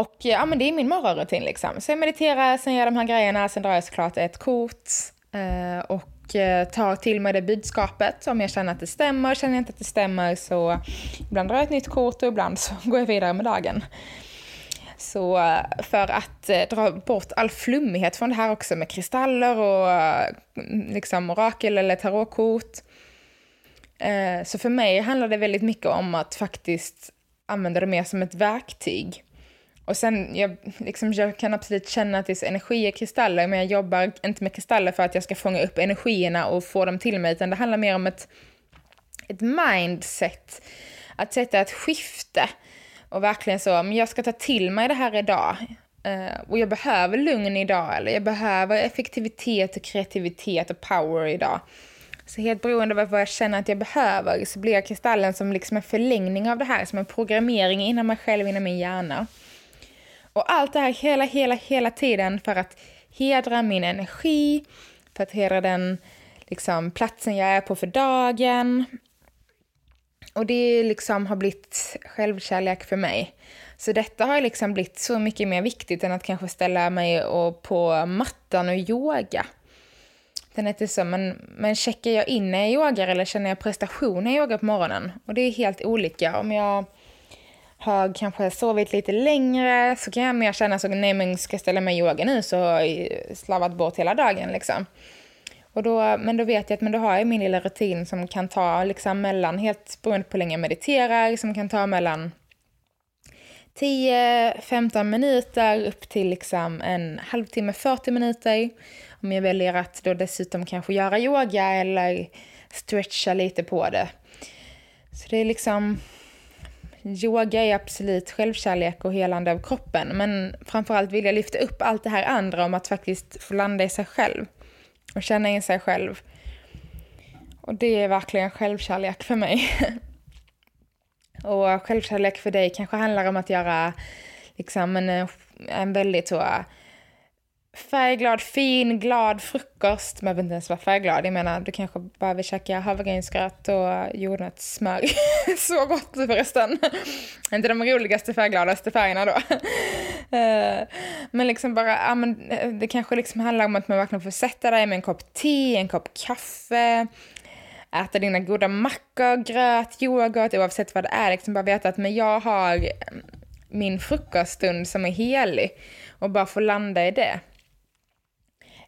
Och 0.00 0.26
eh, 0.26 0.30
ja, 0.30 0.46
men 0.46 0.58
det 0.58 0.68
är 0.68 0.72
min 0.72 0.88
morgonrutin 0.88 1.44
liksom. 1.44 1.80
Så 1.80 1.92
jag 1.92 1.98
mediterar, 1.98 2.58
sen 2.58 2.74
gör 2.74 2.80
jag 2.80 2.92
de 2.92 2.96
här 2.96 3.06
grejerna, 3.06 3.48
sen 3.48 3.62
drar 3.62 3.74
jag 3.74 3.84
såklart 3.84 4.16
ett 4.16 4.38
kort 4.38 4.90
eh, 5.32 5.84
och 5.88 6.36
eh, 6.36 6.68
tar 6.68 6.96
till 6.96 7.20
mig 7.20 7.32
det 7.32 7.42
budskapet. 7.42 8.26
Om 8.26 8.40
jag 8.40 8.50
känner 8.50 8.72
att 8.72 8.80
det 8.80 8.86
stämmer, 8.86 9.34
känner 9.34 9.54
jag 9.54 9.60
inte 9.60 9.70
att 9.70 9.78
det 9.78 9.84
stämmer 9.84 10.34
så 10.34 10.78
ibland 11.30 11.48
drar 11.48 11.56
jag 11.56 11.64
ett 11.64 11.70
nytt 11.70 11.88
kort 11.88 12.22
och 12.22 12.28
ibland 12.28 12.58
så 12.58 12.74
går 12.84 12.98
jag 12.98 13.06
vidare 13.06 13.32
med 13.32 13.44
dagen. 13.44 13.84
Så 14.96 15.38
eh, 15.38 15.82
för 15.82 16.10
att 16.10 16.48
eh, 16.50 16.62
dra 16.70 16.90
bort 16.90 17.32
all 17.36 17.50
flummighet 17.50 18.16
från 18.16 18.28
det 18.28 18.34
här 18.34 18.50
också 18.50 18.76
med 18.76 18.88
kristaller 18.88 19.58
och 19.58 19.90
eh, 19.90 20.34
liksom 20.88 21.30
orakel 21.30 21.78
eller 21.78 21.96
tarotkort. 21.96 22.72
Så 24.44 24.58
för 24.58 24.68
mig 24.68 25.00
handlar 25.00 25.28
det 25.28 25.36
väldigt 25.36 25.62
mycket 25.62 25.86
om 25.86 26.14
att 26.14 26.34
faktiskt 26.34 27.10
använda 27.46 27.80
det 27.80 27.86
mer 27.86 28.04
som 28.04 28.22
ett 28.22 28.34
verktyg. 28.34 29.24
Och 29.84 29.96
sen, 29.96 30.36
jag, 30.36 30.56
liksom, 30.78 31.12
jag 31.12 31.36
kan 31.36 31.54
absolut 31.54 31.88
känna 31.88 32.18
att 32.18 32.26
det 32.26 32.42
är 32.42 32.48
energi 32.48 32.86
i 32.86 32.92
kristaller, 32.92 33.46
men 33.46 33.58
jag 33.58 33.66
jobbar 33.66 34.12
inte 34.22 34.44
med 34.44 34.52
kristaller 34.52 34.92
för 34.92 35.02
att 35.02 35.14
jag 35.14 35.24
ska 35.24 35.34
fånga 35.34 35.62
upp 35.62 35.78
energierna 35.78 36.46
och 36.46 36.64
få 36.64 36.84
dem 36.84 36.98
till 36.98 37.18
mig, 37.18 37.32
utan 37.32 37.50
det 37.50 37.56
handlar 37.56 37.78
mer 37.78 37.94
om 37.94 38.06
ett, 38.06 38.28
ett 39.28 39.40
mindset. 39.40 40.62
Att 41.16 41.32
sätta 41.32 41.58
ett 41.58 41.70
skifte 41.70 42.48
och 43.08 43.22
verkligen 43.22 43.60
så, 43.60 43.70
men 43.70 43.92
jag 43.92 44.08
ska 44.08 44.22
ta 44.22 44.32
till 44.32 44.70
mig 44.70 44.88
det 44.88 44.94
här 44.94 45.14
idag. 45.14 45.56
Uh, 46.06 46.40
och 46.48 46.58
jag 46.58 46.68
behöver 46.68 47.18
lugn 47.18 47.56
idag, 47.56 47.96
eller 47.96 48.12
jag 48.12 48.22
behöver 48.22 48.76
effektivitet 48.76 49.76
och 49.76 49.82
kreativitet 49.82 50.70
och 50.70 50.80
power 50.80 51.26
idag. 51.26 51.60
Så 52.26 52.40
helt 52.40 52.62
beroende 52.62 53.02
av 53.02 53.08
vad 53.08 53.20
jag 53.20 53.28
känner 53.28 53.58
att 53.58 53.68
jag 53.68 53.78
behöver 53.78 54.44
så 54.44 54.58
blir 54.58 54.80
kristallen 54.80 55.34
som 55.34 55.52
liksom 55.52 55.76
en 55.76 55.82
förlängning 55.82 56.50
av 56.50 56.58
det 56.58 56.64
här, 56.64 56.84
som 56.84 56.98
en 56.98 57.04
programmering 57.04 57.82
inom 57.82 58.06
mig 58.06 58.16
själv, 58.16 58.48
inom 58.48 58.62
min 58.62 58.78
hjärna. 58.78 59.26
Och 60.32 60.52
allt 60.52 60.72
det 60.72 60.80
här 60.80 60.92
hela, 60.92 61.24
hela, 61.24 61.54
hela 61.54 61.90
tiden 61.90 62.40
för 62.40 62.56
att 62.56 62.76
hedra 63.18 63.62
min 63.62 63.84
energi, 63.84 64.64
för 65.16 65.22
att 65.22 65.30
hedra 65.30 65.60
den 65.60 65.98
liksom, 66.40 66.90
platsen 66.90 67.36
jag 67.36 67.48
är 67.48 67.60
på 67.60 67.76
för 67.76 67.86
dagen. 67.86 68.84
Och 70.32 70.46
det 70.46 70.82
liksom 70.82 71.26
har 71.26 71.36
blivit 71.36 71.96
självkärlek 72.04 72.84
för 72.84 72.96
mig. 72.96 73.34
Så 73.76 73.92
detta 73.92 74.24
har 74.24 74.40
liksom 74.40 74.74
blivit 74.74 74.98
så 74.98 75.18
mycket 75.18 75.48
mer 75.48 75.62
viktigt 75.62 76.04
än 76.04 76.12
att 76.12 76.22
kanske 76.22 76.48
ställa 76.48 76.90
mig 76.90 77.24
och 77.24 77.62
på 77.62 78.06
mattan 78.06 78.68
och 78.68 78.74
yoga. 78.74 79.46
Den 80.54 80.66
är 80.66 80.86
så, 80.86 81.04
men, 81.04 81.48
men 81.56 81.74
checkar 81.74 82.10
jag 82.10 82.28
in 82.28 82.50
när 82.50 82.58
jag 82.58 82.70
yogar 82.70 83.08
eller 83.08 83.24
känner 83.24 83.48
jag 83.48 83.58
prestation 83.58 84.24
när 84.24 84.30
jag 84.30 84.42
yogar 84.42 84.58
på 84.58 84.64
morgonen? 84.64 85.12
Och 85.26 85.34
det 85.34 85.40
är 85.40 85.50
helt 85.50 85.84
olika. 85.84 86.38
Om 86.38 86.52
jag 86.52 86.84
har 87.80 88.14
kanske 88.14 88.50
sovit 88.50 88.92
lite 88.92 89.12
längre 89.12 89.96
så 89.98 90.10
kan 90.10 90.22
jag 90.22 90.34
mer 90.34 90.52
känna 90.52 90.78
så 90.78 90.88
nej 90.88 91.14
men 91.14 91.38
ska 91.38 91.54
jag 91.54 91.60
ställa 91.60 91.80
mig 91.80 91.96
i 91.96 91.98
yoga 91.98 92.24
nu 92.24 92.42
så 92.42 92.56
har 92.56 92.80
jag 92.80 93.08
slavat 93.36 93.72
bort 93.72 93.96
hela 93.96 94.14
dagen 94.14 94.52
liksom. 94.52 94.86
Och 95.72 95.82
då, 95.82 96.16
men 96.18 96.36
då 96.36 96.44
vet 96.44 96.70
jag 96.70 96.76
att 96.76 96.80
men 96.80 96.92
då 96.92 96.98
har 96.98 97.18
jag 97.18 97.26
min 97.26 97.40
lilla 97.40 97.60
rutin 97.60 98.06
som 98.06 98.28
kan 98.28 98.48
ta 98.48 98.84
liksom 98.84 99.20
mellan, 99.20 99.58
helt 99.58 99.98
beroende 100.02 100.24
på 100.24 100.32
hur 100.32 100.38
länge 100.38 100.52
jag 100.52 100.60
mediterar, 100.60 101.36
som 101.36 101.54
kan 101.54 101.68
ta 101.68 101.86
mellan 101.86 102.30
10-15 103.78 105.04
minuter 105.04 105.86
upp 105.86 106.08
till 106.08 106.28
liksom 106.28 106.80
en 106.80 107.18
halvtimme, 107.18 107.72
40 107.72 108.10
minuter. 108.10 108.70
Om 109.22 109.32
jag 109.32 109.42
väljer 109.42 109.74
att 109.74 110.02
då 110.04 110.14
dessutom 110.14 110.66
kanske 110.66 110.94
göra 110.94 111.18
yoga 111.18 111.64
eller 111.64 112.28
stretcha 112.72 113.34
lite 113.34 113.62
på 113.62 113.90
det. 113.90 114.08
Så 115.12 115.28
det 115.28 115.36
är 115.36 115.44
liksom 115.44 115.98
yoga 117.04 117.62
är 117.62 117.74
absolut 117.74 118.30
självkärlek 118.30 119.04
och 119.04 119.14
helande 119.14 119.52
av 119.52 119.62
kroppen, 119.62 120.08
men 120.08 120.56
framförallt 120.66 121.12
vill 121.12 121.24
jag 121.24 121.34
lyfta 121.34 121.58
upp 121.58 121.82
allt 121.82 122.04
det 122.04 122.10
här 122.10 122.24
andra 122.24 122.64
om 122.64 122.74
att 122.74 122.88
faktiskt 122.88 123.42
få 123.42 123.54
landa 123.54 123.84
i 123.84 123.88
sig 123.88 124.04
själv 124.04 124.46
och 125.14 125.22
känna 125.22 125.48
in 125.48 125.62
sig 125.62 125.78
själv. 125.78 126.20
Och 127.60 127.74
det 127.74 128.02
är 128.02 128.08
verkligen 128.08 128.50
självkärlek 128.50 129.22
för 129.22 129.36
mig. 129.36 129.70
och 131.44 131.82
självkärlek 131.82 132.38
för 132.38 132.50
dig 132.50 132.70
kanske 132.70 132.96
handlar 132.96 133.24
om 133.24 133.36
att 133.36 133.50
göra 133.50 133.92
liksom 134.56 134.96
en, 134.96 135.28
en 135.68 135.92
väldigt 135.92 136.28
så 136.28 136.42
färgglad, 137.76 138.40
fin, 138.40 138.98
glad 138.98 139.42
frukost. 139.42 140.22
Man 140.22 140.34
behöver 140.34 140.42
inte 140.42 140.52
ens 140.52 140.68
vara 140.68 140.80
färgglad. 140.80 141.26
Jag 141.26 141.32
menar, 141.32 141.60
du 141.60 141.72
kanske 141.72 141.98
bara 141.98 142.34
vill 142.34 142.44
käka 142.44 142.80
havregrynsgröt 142.80 143.68
och 143.68 144.14
jordnötssmör. 144.14 145.00
Så 145.56 145.86
gott 145.86 146.10
förresten. 146.14 146.78
inte 147.52 147.68
de 147.68 147.84
roligaste 147.84 148.34
färggladaste 148.34 148.90
färgerna 148.90 149.24
då. 149.24 149.36
Eh, 150.32 150.86
men 151.30 151.46
liksom 151.46 151.74
bara, 151.74 151.88
ja, 151.88 152.14
men 152.14 152.50
eh, 152.50 152.68
det 152.68 152.86
kanske 152.86 153.16
liksom 153.16 153.40
handlar 153.40 153.64
om 153.64 153.76
att 153.76 153.88
man 153.88 153.98
verkligen 153.98 154.20
får 154.20 154.30
sätta 154.30 154.70
dig 154.70 154.86
med 154.86 154.96
en 154.96 155.02
kopp 155.02 155.34
te, 155.34 155.76
en 155.76 155.88
kopp 155.88 156.08
kaffe, 156.26 157.06
äta 157.96 158.18
dina 158.18 158.38
goda 158.38 158.68
mackor, 158.68 159.44
gröt, 159.44 160.02
yoghurt, 160.02 160.54
oavsett 160.54 160.94
vad 160.94 161.04
det 161.04 161.08
är. 161.08 161.30
Liksom 161.30 161.54
bara 161.54 161.62
veta 161.62 161.88
att 161.88 161.96
men 161.96 162.14
jag 162.14 162.40
har 162.40 162.80
min 163.68 164.00
frukoststund 164.00 164.88
som 164.88 165.04
är 165.04 165.10
helig 165.10 165.70
och 166.18 166.30
bara 166.30 166.46
få 166.46 166.60
landa 166.60 167.06
i 167.06 167.10
det. 167.10 167.40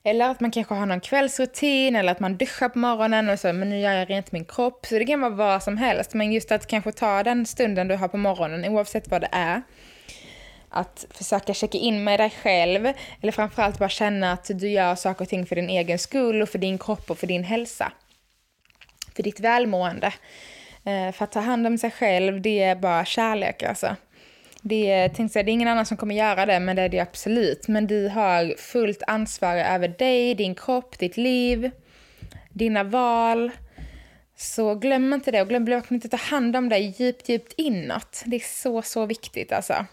Eller 0.04 0.30
att 0.30 0.40
man 0.40 0.50
kanske 0.50 0.74
har 0.74 0.86
någon 0.86 1.00
kvällsrutin 1.00 1.96
eller 1.96 2.12
att 2.12 2.20
man 2.20 2.36
duschar 2.36 2.68
på 2.68 2.78
morgonen 2.78 3.28
och 3.28 3.38
så, 3.38 3.52
men 3.52 3.70
nu 3.70 3.80
gör 3.80 3.92
jag 3.92 4.10
rent 4.10 4.32
min 4.32 4.44
kropp. 4.44 4.86
Så 4.86 4.98
det 4.98 5.04
kan 5.04 5.20
vara 5.20 5.30
vad 5.30 5.62
som 5.62 5.76
helst, 5.76 6.14
men 6.14 6.32
just 6.32 6.52
att 6.52 6.66
kanske 6.66 6.92
ta 6.92 7.22
den 7.22 7.46
stunden 7.46 7.88
du 7.88 7.94
har 7.94 8.08
på 8.08 8.16
morgonen, 8.16 8.64
oavsett 8.64 9.08
vad 9.08 9.20
det 9.20 9.28
är. 9.32 9.62
Att 10.68 11.06
försöka 11.10 11.54
checka 11.54 11.78
in 11.78 12.04
med 12.04 12.20
dig 12.20 12.30
själv, 12.42 12.92
eller 13.20 13.32
framförallt 13.32 13.78
bara 13.78 13.88
känna 13.88 14.32
att 14.32 14.50
du 14.54 14.68
gör 14.68 14.94
saker 14.94 15.24
och 15.24 15.28
ting 15.28 15.46
för 15.46 15.56
din 15.56 15.70
egen 15.70 15.98
skull 15.98 16.42
och 16.42 16.48
för 16.48 16.58
din 16.58 16.78
kropp 16.78 17.10
och 17.10 17.18
för 17.18 17.26
din 17.26 17.44
hälsa. 17.44 17.92
För 19.16 19.22
ditt 19.22 19.40
välmående. 19.40 20.12
Eh, 20.84 21.12
för 21.12 21.24
att 21.24 21.32
ta 21.32 21.40
hand 21.40 21.66
om 21.66 21.78
sig 21.78 21.90
själv, 21.90 22.40
det 22.40 22.62
är 22.62 22.76
bara 22.76 23.04
kärlek 23.04 23.62
alltså. 23.62 23.96
Det 24.64 24.90
är, 24.90 25.08
tänkte 25.08 25.32
säga, 25.32 25.42
det 25.42 25.50
är 25.50 25.52
ingen 25.52 25.68
annan 25.68 25.86
som 25.86 25.96
kommer 25.96 26.14
göra 26.14 26.46
det, 26.46 26.60
men 26.60 26.76
det 26.76 26.82
är 26.82 26.88
det 26.88 27.00
absolut. 27.00 27.68
Men 27.68 27.86
du 27.86 28.08
har 28.08 28.56
fullt 28.58 29.02
ansvar 29.06 29.56
över 29.56 29.88
dig, 29.88 30.34
din 30.34 30.54
kropp, 30.54 30.98
ditt 30.98 31.16
liv, 31.16 31.70
dina 32.50 32.84
val. 32.84 33.50
Så 34.36 34.74
glöm 34.74 35.12
inte 35.12 35.30
det 35.30 35.42
och 35.42 35.48
glöm 35.48 35.64
verkligen 35.64 35.94
inte 35.94 36.08
ta 36.08 36.16
hand 36.16 36.56
om 36.56 36.68
dig 36.68 36.94
djupt, 36.98 37.28
djupt 37.28 37.52
inåt. 37.56 38.22
Det 38.26 38.36
är 38.36 38.62
så, 38.62 38.82
så 38.82 39.06
viktigt 39.06 39.52
alltså. 39.52 39.86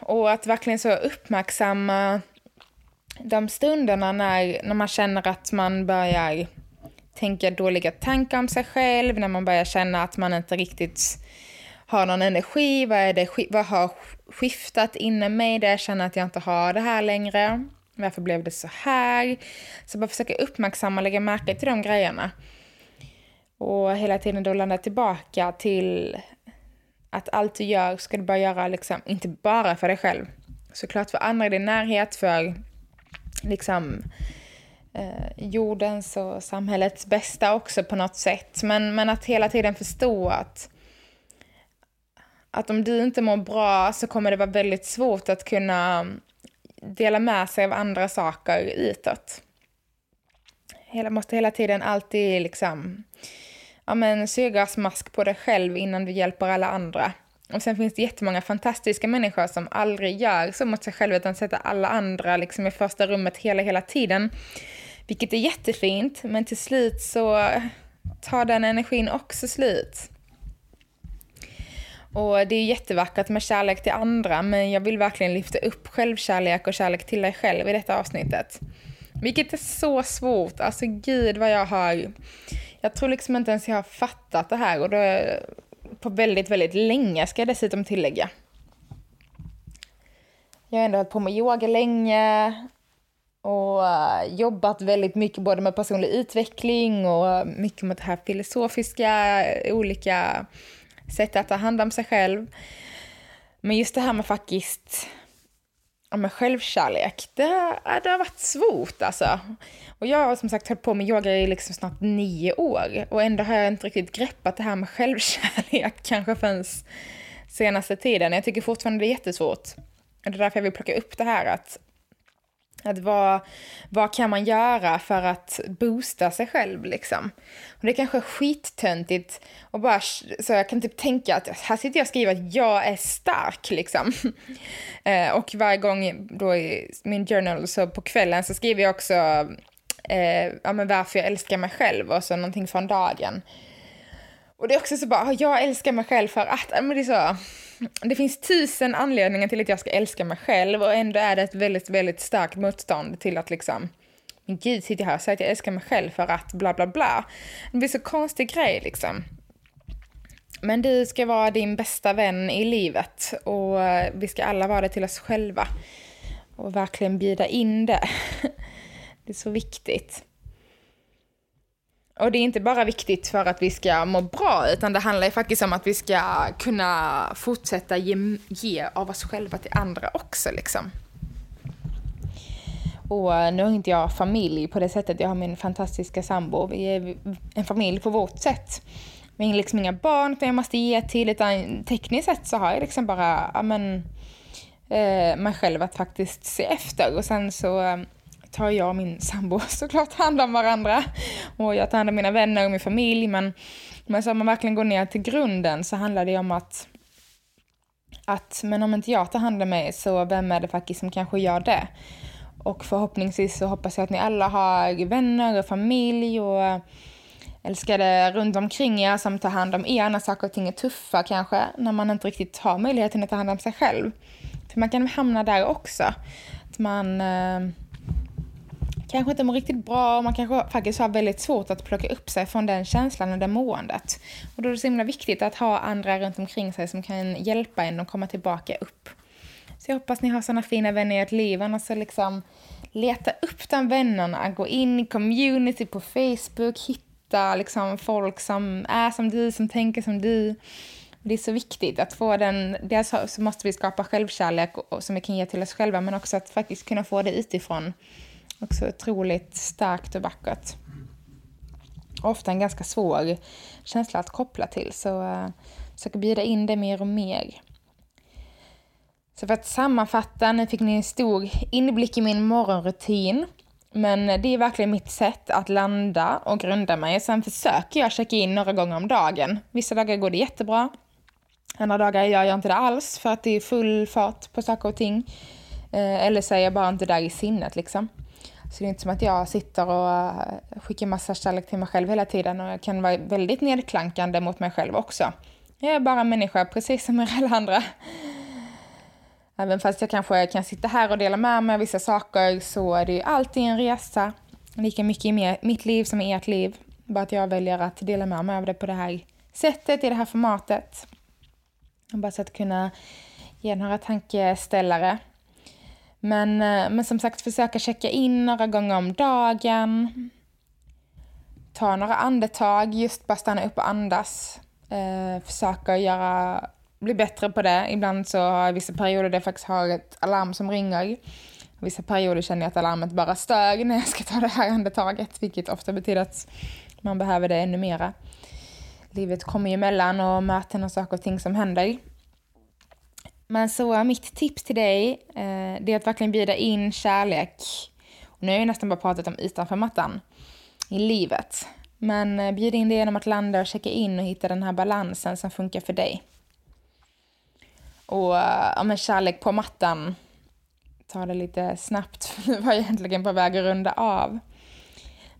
Och 0.00 0.30
att 0.30 0.46
verkligen 0.46 0.78
så 0.78 0.96
uppmärksamma 0.96 2.20
de 3.20 3.48
stunderna 3.48 4.12
när, 4.12 4.60
när 4.62 4.74
man 4.74 4.88
känner 4.88 5.28
att 5.28 5.52
man 5.52 5.86
börjar 5.86 6.46
tänka 7.14 7.50
dåliga 7.50 7.90
tankar 7.90 8.38
om 8.38 8.48
sig 8.48 8.64
själv, 8.64 9.18
när 9.18 9.28
man 9.28 9.44
börjar 9.44 9.64
känna 9.64 10.02
att 10.02 10.16
man 10.16 10.32
inte 10.32 10.56
riktigt 10.56 11.18
har 11.86 12.06
någon 12.06 12.22
energi, 12.22 12.86
vad, 12.86 12.98
är 12.98 13.12
det, 13.12 13.28
vad 13.50 13.64
har 13.64 13.90
skiftat 14.32 14.96
inom 14.96 15.36
mig 15.36 15.58
där 15.58 15.68
jag 15.70 15.80
känner 15.80 16.06
att 16.06 16.16
jag 16.16 16.24
inte 16.24 16.40
har 16.40 16.72
det 16.72 16.80
här 16.80 17.02
längre? 17.02 17.64
Varför 17.94 18.22
blev 18.22 18.44
det 18.44 18.50
så 18.50 18.68
här? 18.72 19.36
Så 19.86 19.98
bara 19.98 20.08
försöka 20.08 20.34
uppmärksamma 20.34 21.00
och 21.00 21.02
lägga 21.02 21.20
märke 21.20 21.54
till 21.54 21.68
de 21.68 21.82
grejerna. 21.82 22.30
Och 23.58 23.96
hela 23.96 24.18
tiden 24.18 24.42
då 24.42 24.54
landa 24.54 24.78
tillbaka 24.78 25.52
till 25.52 26.16
att 27.10 27.28
allt 27.32 27.54
du 27.54 27.64
gör 27.64 27.96
ska 27.96 28.16
du 28.16 28.22
bara 28.22 28.38
göra, 28.38 28.68
liksom, 28.68 29.00
inte 29.04 29.28
bara 29.28 29.76
för 29.76 29.88
dig 29.88 29.96
själv. 29.96 30.26
Såklart 30.72 31.10
för 31.10 31.22
andra 31.22 31.46
i 31.46 31.48
din 31.48 31.64
närhet, 31.64 32.16
för 32.16 32.54
liksom 33.42 34.02
eh, 34.94 35.32
jordens 35.36 36.16
och 36.16 36.42
samhällets 36.42 37.06
bästa 37.06 37.54
också 37.54 37.84
på 37.84 37.96
något 37.96 38.16
sätt. 38.16 38.62
Men, 38.62 38.94
men 38.94 39.10
att 39.10 39.24
hela 39.24 39.48
tiden 39.48 39.74
förstå 39.74 40.28
att 40.28 40.70
att 42.56 42.70
om 42.70 42.84
du 42.84 43.02
inte 43.02 43.22
mår 43.22 43.36
bra 43.36 43.92
så 43.92 44.06
kommer 44.06 44.30
det 44.30 44.36
vara 44.36 44.50
väldigt 44.50 44.86
svårt 44.86 45.28
att 45.28 45.44
kunna 45.44 46.06
dela 46.82 47.18
med 47.18 47.50
sig 47.50 47.64
av 47.64 47.72
andra 47.72 48.08
saker 48.08 48.72
utåt. 48.76 49.42
Hela, 50.86 51.10
måste 51.10 51.36
hela 51.36 51.50
tiden 51.50 51.82
alltid 51.82 52.42
liksom, 52.42 53.04
ja 53.84 53.94
men 53.94 54.28
syrgasmask 54.28 55.12
på 55.12 55.24
dig 55.24 55.34
själv 55.34 55.76
innan 55.76 56.04
du 56.04 56.12
hjälper 56.12 56.48
alla 56.48 56.68
andra. 56.68 57.12
Och 57.52 57.62
sen 57.62 57.76
finns 57.76 57.94
det 57.94 58.02
jättemånga 58.02 58.40
fantastiska 58.40 59.08
människor 59.08 59.46
som 59.46 59.68
aldrig 59.70 60.20
gör 60.20 60.52
så 60.52 60.64
mot 60.64 60.84
sig 60.84 60.92
själva 60.92 61.16
utan 61.16 61.34
sätter 61.34 61.58
alla 61.64 61.88
andra 61.88 62.36
liksom 62.36 62.66
i 62.66 62.70
första 62.70 63.06
rummet 63.06 63.36
hela, 63.36 63.62
hela 63.62 63.80
tiden. 63.80 64.30
Vilket 65.06 65.32
är 65.32 65.36
jättefint, 65.38 66.22
men 66.22 66.44
till 66.44 66.56
slut 66.56 67.00
så 67.00 67.50
tar 68.20 68.44
den 68.44 68.64
energin 68.64 69.08
också 69.08 69.48
slut. 69.48 70.10
Och 72.16 72.46
det 72.46 72.54
är 72.54 72.64
jättevackert 72.64 73.28
med 73.28 73.42
kärlek 73.42 73.82
till 73.82 73.92
andra, 73.92 74.42
men 74.42 74.70
jag 74.70 74.80
vill 74.80 74.98
verkligen 74.98 75.34
lyfta 75.34 75.58
upp 75.58 75.88
självkärlek 75.88 76.66
och 76.66 76.74
kärlek 76.74 77.06
till 77.06 77.22
dig 77.22 77.32
själv 77.32 77.68
i 77.68 77.72
detta 77.72 77.98
avsnittet. 77.98 78.60
Vilket 79.22 79.52
är 79.52 79.56
så 79.56 80.02
svårt, 80.02 80.60
alltså 80.60 80.84
gud 80.86 81.38
vad 81.38 81.50
jag 81.50 81.66
har... 81.66 82.12
Jag 82.80 82.94
tror 82.94 83.08
liksom 83.08 83.36
inte 83.36 83.50
ens 83.50 83.68
jag 83.68 83.74
har 83.74 83.82
fattat 83.82 84.48
det 84.48 84.56
här 84.56 84.80
och 84.80 84.90
det 84.90 85.42
på 86.00 86.10
väldigt, 86.10 86.50
väldigt 86.50 86.74
länge 86.74 87.26
ska 87.26 87.40
jag 87.40 87.48
dessutom 87.48 87.84
tillägga. 87.84 88.30
Jag 90.68 90.78
har 90.78 90.84
ändå 90.84 90.98
hållit 90.98 91.10
på 91.10 91.20
med 91.20 91.32
yoga 91.32 91.66
länge 91.66 92.54
och 93.42 93.86
eh, 93.86 94.34
jobbat 94.34 94.82
väldigt 94.82 95.14
mycket 95.14 95.42
både 95.42 95.62
med 95.62 95.76
personlig 95.76 96.08
utveckling 96.08 97.06
och 97.06 97.46
mycket 97.46 97.82
med 97.82 97.96
det 97.96 98.02
här 98.02 98.18
filosofiska, 98.26 99.44
olika 99.70 100.46
sätt 101.16 101.36
att 101.36 101.48
ta 101.48 101.54
hand 101.54 101.80
om 101.80 101.90
sig 101.90 102.04
själv. 102.04 102.46
Men 103.60 103.76
just 103.76 103.94
det 103.94 104.00
här 104.00 104.12
med 104.12 104.26
faktiskt 104.26 105.08
ja, 106.10 106.16
med 106.16 106.32
självkärlek, 106.32 107.28
det, 107.34 107.78
det 108.02 108.10
har 108.10 108.18
varit 108.18 108.38
svårt 108.38 109.02
alltså. 109.02 109.40
Och 109.98 110.06
jag 110.06 110.26
har 110.26 110.36
som 110.36 110.48
sagt 110.48 110.68
hållit 110.68 110.82
på 110.82 110.94
med 110.94 111.08
yoga 111.08 111.36
i 111.36 111.46
liksom 111.46 111.74
snart 111.74 112.00
nio 112.00 112.52
år 112.52 113.06
och 113.08 113.22
ändå 113.22 113.44
har 113.44 113.54
jag 113.54 113.66
inte 113.66 113.86
riktigt 113.86 114.12
greppat 114.12 114.56
det 114.56 114.62
här 114.62 114.76
med 114.76 114.88
självkärlek 114.88 115.94
kanske 116.02 116.34
förrän 116.34 116.64
senaste 117.48 117.96
tiden. 117.96 118.32
Jag 118.32 118.44
tycker 118.44 118.60
fortfarande 118.60 119.04
det 119.04 119.08
är 119.08 119.10
jättesvårt. 119.10 119.68
Och 120.24 120.30
det 120.30 120.36
är 120.36 120.38
därför 120.38 120.58
jag 120.58 120.62
vill 120.62 120.72
plocka 120.72 120.96
upp 120.96 121.18
det 121.18 121.24
här 121.24 121.46
att 121.46 121.78
att 122.84 122.98
vad, 122.98 123.40
vad 123.90 124.14
kan 124.14 124.30
man 124.30 124.44
göra 124.44 124.98
för 124.98 125.22
att 125.22 125.60
boosta 125.68 126.30
sig 126.30 126.46
själv 126.46 126.84
liksom? 126.84 127.30
Och 127.70 127.86
det 127.86 127.90
är 127.90 127.96
kanske 127.96 128.20
skittöntigt 128.20 129.40
och 129.70 129.80
bara 129.80 130.00
så 130.40 130.52
jag 130.52 130.68
kan 130.68 130.80
typ 130.80 130.96
tänka 130.96 131.36
att 131.36 131.48
här 131.48 131.76
sitter 131.76 131.98
jag 131.98 132.04
och 132.04 132.08
skriver 132.08 132.32
att 132.32 132.54
jag 132.54 132.86
är 132.86 132.96
stark 132.96 133.70
liksom. 133.70 134.12
eh, 135.04 135.30
och 135.30 135.54
varje 135.54 135.76
gång 135.76 136.28
då 136.30 136.56
i 136.56 136.90
min 137.04 137.26
journal 137.26 137.66
så 137.66 137.86
på 137.86 138.00
kvällen 138.00 138.44
så 138.44 138.54
skriver 138.54 138.82
jag 138.82 138.90
också 138.90 139.14
eh, 140.08 140.52
ja, 140.64 140.72
men 140.72 140.88
varför 140.88 141.18
jag 141.18 141.26
älskar 141.26 141.56
mig 141.56 141.70
själv 141.70 142.10
och 142.10 142.24
så 142.24 142.36
någonting 142.36 142.66
från 142.66 142.86
dagen. 142.86 143.42
Och 144.58 144.68
det 144.68 144.74
är 144.74 144.78
också 144.78 144.96
så 144.96 145.06
bara, 145.06 145.20
ah, 145.20 145.32
jag 145.38 145.62
älskar 145.62 145.92
mig 145.92 146.04
själv 146.04 146.28
för 146.28 146.46
att, 146.46 146.70
men 146.70 146.88
det 146.88 147.00
är 147.00 147.04
så 147.04 147.36
det 148.00 148.14
finns 148.14 148.40
tusen 148.40 148.94
anledningar 148.94 149.48
till 149.48 149.60
att 149.60 149.68
jag 149.68 149.80
ska 149.80 149.90
älska 149.90 150.24
mig 150.24 150.36
själv 150.36 150.82
och 150.82 150.94
ändå 150.94 151.20
är 151.20 151.36
det 151.36 151.42
ett 151.42 151.54
väldigt, 151.54 151.90
väldigt 151.90 152.20
starkt 152.20 152.56
motstånd 152.56 153.20
till 153.20 153.38
att 153.38 153.50
liksom 153.50 153.88
men 154.46 154.56
gud, 154.56 154.84
sitter 154.84 155.04
jag 155.04 155.08
här 155.08 155.16
och 155.16 155.20
säger 155.20 155.36
att 155.36 155.40
jag 155.40 155.50
älskar 155.50 155.72
mig 155.72 155.82
själv 155.82 156.10
för 156.10 156.22
att 156.22 156.52
bla 156.52 156.74
bla 156.74 156.86
bla. 156.86 157.24
Det 157.72 157.78
blir 157.78 157.88
så 157.88 157.98
konstig 157.98 158.50
grej 158.50 158.80
liksom. 158.84 159.24
Men 160.60 160.82
du 160.82 161.06
ska 161.06 161.26
vara 161.26 161.50
din 161.50 161.76
bästa 161.76 162.12
vän 162.12 162.50
i 162.50 162.64
livet 162.64 163.34
och 163.44 163.82
eh, 163.82 164.12
vi 164.14 164.28
ska 164.28 164.44
alla 164.44 164.68
vara 164.68 164.80
det 164.80 164.88
till 164.88 165.04
oss 165.04 165.18
själva. 165.18 165.68
Och 166.56 166.76
verkligen 166.76 167.18
bjuda 167.18 167.46
in 167.46 167.86
det. 167.86 168.08
Det 169.24 169.32
är 169.32 169.34
så 169.34 169.50
viktigt. 169.50 170.24
Och 172.20 172.32
det 172.32 172.38
är 172.38 172.42
inte 172.42 172.60
bara 172.60 172.84
viktigt 172.84 173.28
för 173.28 173.44
att 173.44 173.62
vi 173.62 173.70
ska 173.70 174.04
må 174.04 174.20
bra, 174.20 174.66
utan 174.72 174.92
det 174.92 174.98
handlar 174.98 175.26
ju 175.26 175.30
faktiskt 175.30 175.62
om 175.62 175.72
att 175.72 175.86
vi 175.86 175.94
ska 175.94 176.20
kunna 176.58 177.22
fortsätta 177.34 177.96
ge, 177.96 178.38
ge 178.48 178.88
av 178.94 179.10
oss 179.10 179.24
själva 179.24 179.58
till 179.58 179.70
andra 179.74 180.10
också 180.14 180.50
liksom. 180.50 180.90
Och 183.08 183.54
nu 183.54 183.62
har 183.62 183.70
inte 183.70 183.90
jag 183.90 184.16
familj 184.16 184.68
på 184.68 184.80
det 184.80 184.88
sättet, 184.88 185.20
jag 185.20 185.28
har 185.28 185.34
min 185.34 185.56
fantastiska 185.56 186.22
sambo. 186.22 186.66
Vi 186.66 186.84
är 186.84 187.16
en 187.54 187.64
familj 187.64 188.00
på 188.00 188.10
vårt 188.10 188.38
sätt. 188.38 188.82
Vi 189.36 189.46
har 189.46 189.54
liksom 189.54 189.78
inga 189.78 189.92
barn 189.92 190.32
utan 190.32 190.48
jag 190.48 190.54
måste 190.54 190.78
ge 190.78 191.02
till, 191.02 191.28
utan 191.28 191.84
tekniskt 191.84 192.24
sett 192.24 192.46
så 192.46 192.56
har 192.56 192.72
jag 192.72 192.80
liksom 192.80 193.06
bara, 193.06 193.50
ja 193.54 193.62
men, 193.62 193.96
eh, 194.88 195.36
mig 195.36 195.54
själv 195.60 195.82
att 195.82 195.94
faktiskt 195.94 196.44
se 196.44 196.64
efter. 196.64 197.16
Och 197.16 197.24
sen 197.24 197.52
så 197.52 197.80
eh, 197.80 197.96
tar 198.56 198.70
jag 198.70 198.88
och 198.88 198.96
min 198.96 199.20
sambo 199.20 199.60
såklart 199.68 200.12
hand 200.12 200.40
om 200.40 200.52
varandra. 200.52 201.04
Och 201.56 201.74
jag 201.74 201.90
tar 201.90 201.98
hand 201.98 202.08
om 202.08 202.16
mina 202.16 202.30
vänner 202.30 202.64
och 202.64 202.70
min 202.70 202.80
familj. 202.80 203.26
Men, 203.26 203.52
men 204.06 204.22
så 204.22 204.30
om 204.30 204.38
man 204.38 204.46
verkligen 204.46 204.74
går 204.74 204.84
ner 204.84 205.06
till 205.06 205.22
grunden 205.22 205.84
så 205.84 205.96
handlar 205.96 206.24
det 206.24 206.38
om 206.38 206.50
att 206.50 206.88
att 208.24 208.60
men 208.64 208.82
om 208.82 208.94
inte 208.94 209.10
jag 209.10 209.32
tar 209.32 209.38
hand 209.38 209.62
om 209.62 209.68
mig 209.68 209.92
så 209.92 210.24
vem 210.24 210.52
är 210.52 210.60
det 210.60 210.68
faktiskt 210.68 211.00
som 211.00 211.10
kanske 211.10 211.38
gör 211.38 211.60
det? 211.60 211.88
Och 212.64 212.84
förhoppningsvis 212.84 213.58
så 213.58 213.66
hoppas 213.66 213.96
jag 213.96 214.04
att 214.04 214.10
ni 214.10 214.18
alla 214.18 214.48
har 214.48 215.04
vänner 215.04 215.58
och 215.58 215.66
familj 215.66 216.40
och 216.40 216.80
älskade 217.62 218.32
runt 218.32 218.56
omkring 218.56 219.00
er 219.00 219.16
som 219.16 219.38
tar 219.38 219.50
hand 219.50 219.74
om 219.74 219.86
er 219.86 220.10
när 220.10 220.18
saker 220.18 220.46
och 220.46 220.52
ting 220.52 220.68
är 220.68 220.72
tuffa 220.72 221.22
kanske, 221.22 221.62
när 221.78 221.92
man 221.92 222.10
inte 222.10 222.26
riktigt 222.28 222.58
har 222.58 222.78
möjligheten 222.78 223.22
att 223.22 223.30
ta 223.30 223.36
hand 223.36 223.50
om 223.50 223.58
sig 223.58 223.72
själv. 223.72 224.10
För 224.72 224.80
man 224.80 224.88
kan 224.88 225.06
hamna 225.06 225.44
där 225.44 225.64
också. 225.64 226.04
Att 226.70 226.78
man 226.78 227.20
eh, 227.20 227.60
kanske 229.08 229.30
inte 229.30 229.44
mår 229.44 229.54
riktigt 229.54 229.84
bra 229.84 230.18
och 230.18 230.24
man 230.24 230.34
kanske 230.34 230.70
faktiskt 230.70 230.98
har 230.98 231.08
väldigt 231.08 231.40
svårt 231.40 231.70
att 231.70 231.84
plocka 231.84 232.08
upp 232.08 232.30
sig 232.30 232.46
från 232.46 232.66
den 232.66 232.84
känslan 232.84 233.32
och 233.32 233.38
det 233.38 233.46
måendet. 233.46 234.20
Och 234.56 234.62
då 234.62 234.68
är 234.68 234.72
det 234.72 234.78
så 234.78 234.86
himla 234.86 235.04
viktigt 235.04 235.42
att 235.42 235.54
ha 235.54 235.78
andra 235.78 236.18
runt 236.18 236.38
omkring 236.38 236.72
sig 236.72 236.88
som 236.88 237.02
kan 237.02 237.36
hjälpa 237.36 237.84
en 237.84 238.00
att 238.00 238.08
komma 238.08 238.26
tillbaka 238.26 238.76
upp. 238.80 239.08
Så 239.78 239.90
jag 239.90 239.96
hoppas 239.96 240.20
ni 240.20 240.28
har 240.28 240.42
sådana 240.42 240.62
fina 240.62 240.92
vänner 240.92 241.16
i 241.16 241.18
ert 241.18 241.32
liv. 241.32 241.62
Annars 241.62 241.82
så 241.82 241.94
liksom 241.94 242.42
leta 242.92 243.30
upp 243.30 243.68
de 243.68 243.88
vännerna, 243.88 244.50
gå 244.50 244.66
in 244.66 245.00
i 245.00 245.06
community 245.06 245.86
på 245.86 246.00
Facebook, 246.00 246.78
hitta 246.88 247.56
liksom 247.56 247.98
folk 247.98 248.40
som 248.40 248.86
är 248.88 249.10
som 249.10 249.30
du, 249.30 249.52
som 249.52 249.68
tänker 249.68 250.02
som 250.02 250.20
du. 250.20 250.54
Det 251.22 251.34
är 251.34 251.38
så 251.38 251.52
viktigt 251.52 251.98
att 251.98 252.12
få 252.12 252.36
den, 252.36 252.76
dels 252.82 253.14
så 253.26 253.42
måste 253.42 253.68
vi 253.68 253.72
skapa 253.72 254.04
självkärlek 254.04 254.74
som 254.98 255.14
vi 255.14 255.20
kan 255.20 255.36
ge 255.36 255.46
till 255.46 255.62
oss 255.62 255.74
själva, 255.74 256.00
men 256.00 256.14
också 256.14 256.36
att 256.36 256.50
faktiskt 256.50 256.88
kunna 256.88 257.04
få 257.04 257.22
det 257.22 257.32
utifrån. 257.32 257.92
Också 258.60 258.88
otroligt 258.88 259.56
starkt 259.56 260.14
och 260.14 260.22
vackert. 260.22 260.76
Ofta 262.22 262.50
en 262.50 262.58
ganska 262.58 262.84
svår 262.84 263.36
känsla 263.84 264.20
att 264.20 264.30
koppla 264.30 264.66
till, 264.66 264.92
så 264.92 265.22
uh, 265.22 265.48
försöker 265.94 266.18
bjuda 266.18 266.42
in 266.42 266.66
det 266.66 266.76
mer 266.76 267.00
och 267.00 267.06
mer. 267.06 267.60
Så 269.40 269.46
för 269.46 269.54
att 269.54 269.66
sammanfatta, 269.66 270.52
nu 270.52 270.66
fick 270.66 270.80
ni 270.80 270.96
en 270.96 271.02
stor 271.02 271.48
inblick 271.70 272.18
i 272.18 272.20
min 272.20 272.46
morgonrutin. 272.46 273.46
Men 273.92 274.42
det 274.42 274.48
är 274.48 274.58
verkligen 274.58 274.90
mitt 274.90 275.10
sätt 275.10 275.50
att 275.50 275.68
landa 275.68 276.36
och 276.36 276.60
grunda 276.60 276.96
mig. 276.96 277.20
Sen 277.20 277.42
försöker 277.42 278.00
jag 278.00 278.12
checka 278.12 278.36
in 278.36 278.54
några 278.54 278.72
gånger 278.72 278.96
om 278.96 279.08
dagen. 279.08 279.58
Vissa 279.70 279.94
dagar 279.94 280.16
går 280.16 280.30
det 280.30 280.36
jättebra. 280.36 280.88
Andra 281.78 281.98
dagar 281.98 282.24
gör 282.24 282.42
jag 282.42 282.54
inte 282.54 282.68
det 282.68 282.74
alls 282.74 283.18
för 283.18 283.30
att 283.30 283.42
det 283.42 283.50
är 283.50 283.60
full 283.60 284.06
fart 284.06 284.52
på 284.52 284.62
saker 284.62 284.88
och 284.88 284.96
ting. 284.96 285.26
Eh, 285.92 286.26
eller 286.26 286.40
så 286.40 286.54
är 286.54 286.58
jag 286.58 286.72
bara 286.72 286.88
inte 286.88 287.06
där 287.06 287.20
i 287.20 287.30
sinnet 287.30 287.76
liksom. 287.76 288.08
Så 288.70 288.78
det 288.78 288.84
är 288.84 288.88
inte 288.88 289.02
som 289.02 289.10
att 289.10 289.22
jag 289.22 289.48
sitter 289.48 289.86
och 289.86 290.10
eh, 290.10 290.80
skickar 290.82 291.06
massa 291.06 291.34
kärlek 291.34 291.66
till 291.66 291.78
mig 291.78 291.88
själv 291.88 292.08
hela 292.08 292.24
tiden 292.24 292.60
och 292.60 292.68
jag 292.68 292.80
kan 292.80 293.02
vara 293.02 293.16
väldigt 293.16 293.60
nedklankande 293.60 294.40
mot 294.40 294.60
mig 294.60 294.70
själv 294.70 294.96
också. 294.96 295.32
Jag 295.78 295.94
är 295.94 296.00
bara 296.00 296.24
människa 296.24 296.64
precis 296.64 297.04
som 297.04 297.26
alla 297.30 297.56
andra. 297.56 297.82
Även 299.58 299.80
fast 299.80 300.00
jag 300.00 300.10
kanske 300.10 300.46
kan 300.46 300.64
sitta 300.64 300.88
här 300.88 301.10
och 301.10 301.18
dela 301.18 301.36
med 301.36 301.64
mig 301.64 301.74
av 301.74 301.80
vissa 301.80 301.98
saker 301.98 302.60
så 302.60 302.94
är 302.94 303.06
det 303.06 303.12
ju 303.12 303.22
alltid 303.22 303.62
en 303.62 303.78
resa. 303.78 304.32
Lika 304.74 305.04
mycket 305.04 305.24
i 305.24 305.58
mitt 305.62 305.84
liv 305.84 306.04
som 306.04 306.20
i 306.20 306.32
ert 306.32 306.46
liv. 306.46 306.76
Bara 307.04 307.22
att 307.22 307.32
jag 307.32 307.48
väljer 307.48 307.78
att 307.78 307.96
dela 308.00 308.26
med 308.26 308.44
mig 308.44 308.56
av 308.56 308.64
det 308.64 308.74
på 308.74 308.86
det 308.86 308.92
här 308.92 309.24
sättet, 309.52 310.04
i 310.04 310.08
det 310.08 310.14
här 310.14 310.24
formatet. 310.24 311.06
Bara 312.12 312.32
så 312.32 312.42
att 312.42 312.52
kunna 312.52 312.90
ge 313.60 313.74
några 313.74 313.98
tankeställare. 313.98 315.18
Men, 316.26 316.62
eh, 316.62 316.90
men 316.90 317.04
som 317.04 317.18
sagt, 317.18 317.40
försöka 317.40 317.78
checka 317.78 318.08
in 318.08 318.46
några 318.46 318.66
gånger 318.66 318.96
om 318.96 319.12
dagen. 319.12 320.30
Ta 321.72 321.96
några 321.96 322.14
andetag, 322.14 322.94
just 322.94 323.26
bara 323.26 323.36
stanna 323.36 323.64
upp 323.64 323.78
och 323.78 323.88
andas. 323.88 324.60
Eh, 324.90 325.42
försöka 325.44 325.96
göra 325.96 326.64
bli 326.98 327.14
bättre 327.14 327.50
på 327.50 327.62
det. 327.62 327.86
Ibland 327.90 328.28
så 328.28 328.38
har 328.38 328.66
jag 328.66 328.72
vissa 328.72 328.92
perioder 328.92 329.28
där 329.28 329.36
jag 329.36 329.44
faktiskt 329.44 329.66
har 329.68 329.88
ett 329.88 330.16
alarm 330.20 330.54
som 330.54 330.70
ringer. 330.70 331.16
Vissa 331.78 332.02
perioder 332.02 332.42
känner 332.42 332.62
jag 332.62 332.68
att 332.68 332.76
alarmet 332.76 333.12
bara 333.12 333.34
stör 333.34 333.84
när 333.84 333.94
jag 333.94 334.06
ska 334.06 334.24
ta 334.24 334.40
det 334.40 334.48
här 334.48 334.70
andetaget, 334.70 335.42
vilket 335.42 335.68
ofta 335.68 335.92
betyder 335.92 336.22
att 336.22 336.48
man 337.00 337.18
behöver 337.18 337.48
det 337.48 337.56
ännu 337.56 337.78
mera. 337.78 338.12
Livet 339.10 339.44
kommer 339.44 339.70
ju 339.70 339.74
emellan 339.74 340.20
och 340.20 340.42
möten 340.42 340.84
och 340.84 340.92
saker 340.92 341.16
och 341.16 341.22
ting 341.22 341.40
som 341.40 341.54
händer. 341.54 341.98
Men 343.46 343.68
så 343.68 344.04
mitt 344.04 344.34
tips 344.34 344.62
till 344.62 344.74
dig, 344.74 345.12
eh, 345.28 345.76
det 345.80 345.92
är 345.92 345.96
att 345.96 346.06
verkligen 346.06 346.32
bjuda 346.32 346.54
in 346.54 346.92
kärlek. 346.92 347.62
Och 348.24 348.42
nu 348.42 348.52
har 348.52 348.58
jag 348.58 348.66
nästan 348.66 348.88
bara 348.88 348.96
pratat 348.96 349.26
om 349.26 349.38
utanför 349.38 349.76
mattan 349.76 350.20
i 350.88 350.98
livet. 350.98 351.66
Men 351.98 352.40
eh, 352.40 352.52
bjud 352.52 352.74
in 352.74 352.88
det 352.88 352.94
genom 352.94 353.16
att 353.16 353.26
landa 353.26 353.60
och 353.60 353.66
checka 353.66 353.90
in 353.90 354.18
och 354.18 354.24
hitta 354.24 354.48
den 354.48 354.62
här 354.62 354.72
balansen 354.72 355.36
som 355.36 355.50
funkar 355.50 355.80
för 355.80 355.92
dig. 355.92 356.22
Och 358.06 358.36
eh, 358.36 358.72
ja, 358.76 358.82
men 358.82 358.96
kärlek 358.96 359.40
på 359.40 359.52
mattan. 359.52 360.14
Ta 361.06 361.26
det 361.26 361.34
lite 361.34 361.76
snabbt, 361.76 362.24
för 362.24 362.50
nu 362.50 362.60
var 362.60 362.72
jag 362.72 362.82
egentligen 362.82 363.24
på 363.24 363.32
väg 363.32 363.56
att 363.56 363.64
runda 363.64 363.92
av. 363.92 364.38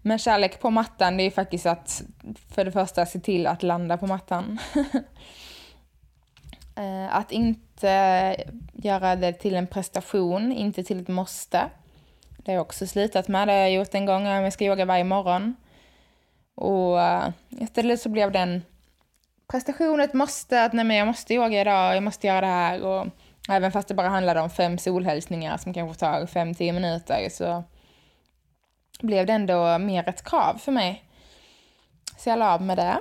Men 0.02 0.18
kärlek 0.18 0.60
på 0.60 0.70
mattan, 0.70 1.16
det 1.16 1.22
är 1.22 1.30
faktiskt 1.30 1.66
att 1.66 2.02
för 2.54 2.64
det 2.64 2.72
första 2.72 3.06
se 3.06 3.20
till 3.20 3.46
att 3.46 3.62
landa 3.62 3.96
på 3.96 4.06
mattan. 4.06 4.58
Eh, 6.78 7.16
att 7.16 7.32
inte 7.32 7.65
Eh, 7.84 8.36
göra 8.72 9.16
det 9.16 9.32
till 9.32 9.54
en 9.54 9.66
prestation, 9.66 10.52
inte 10.52 10.82
till 10.82 11.00
ett 11.00 11.08
måste. 11.08 11.70
Det 12.36 12.50
har 12.50 12.54
jag 12.54 12.62
också 12.62 12.86
slitat 12.86 13.28
med. 13.28 13.48
Det 13.48 13.52
har 13.52 13.60
jag 13.60 13.72
gjort 13.72 13.94
en 13.94 14.06
gång 14.06 14.26
jag 14.26 14.52
ska 14.52 14.64
yoga 14.64 14.84
varje 14.84 15.04
morgon. 15.04 15.54
Och 16.54 17.00
eh, 17.00 17.28
istället 17.48 18.00
så 18.00 18.08
blev 18.08 18.32
den 18.32 18.62
prestation, 19.48 20.00
ett 20.00 20.14
måste, 20.14 20.64
att 20.64 20.72
nej 20.72 20.84
men 20.84 20.96
jag 20.96 21.06
måste 21.06 21.34
yoga 21.34 21.60
idag, 21.60 21.96
jag 21.96 22.02
måste 22.02 22.26
göra 22.26 22.40
det 22.40 22.46
här. 22.46 22.82
Och 22.84 23.06
även 23.48 23.72
fast 23.72 23.88
det 23.88 23.94
bara 23.94 24.08
handlade 24.08 24.40
om 24.40 24.50
fem 24.50 24.78
solhälsningar 24.78 25.56
som 25.56 25.74
kanske 25.74 26.00
tar 26.00 26.26
fem, 26.26 26.54
tio 26.54 26.72
minuter 26.72 27.28
så 27.30 27.64
blev 29.00 29.26
det 29.26 29.32
ändå 29.32 29.78
mer 29.78 30.08
ett 30.08 30.24
krav 30.24 30.58
för 30.58 30.72
mig. 30.72 31.04
Så 32.18 32.28
jag 32.28 32.38
la 32.38 32.54
av 32.54 32.62
med 32.62 32.76
det. 32.76 32.98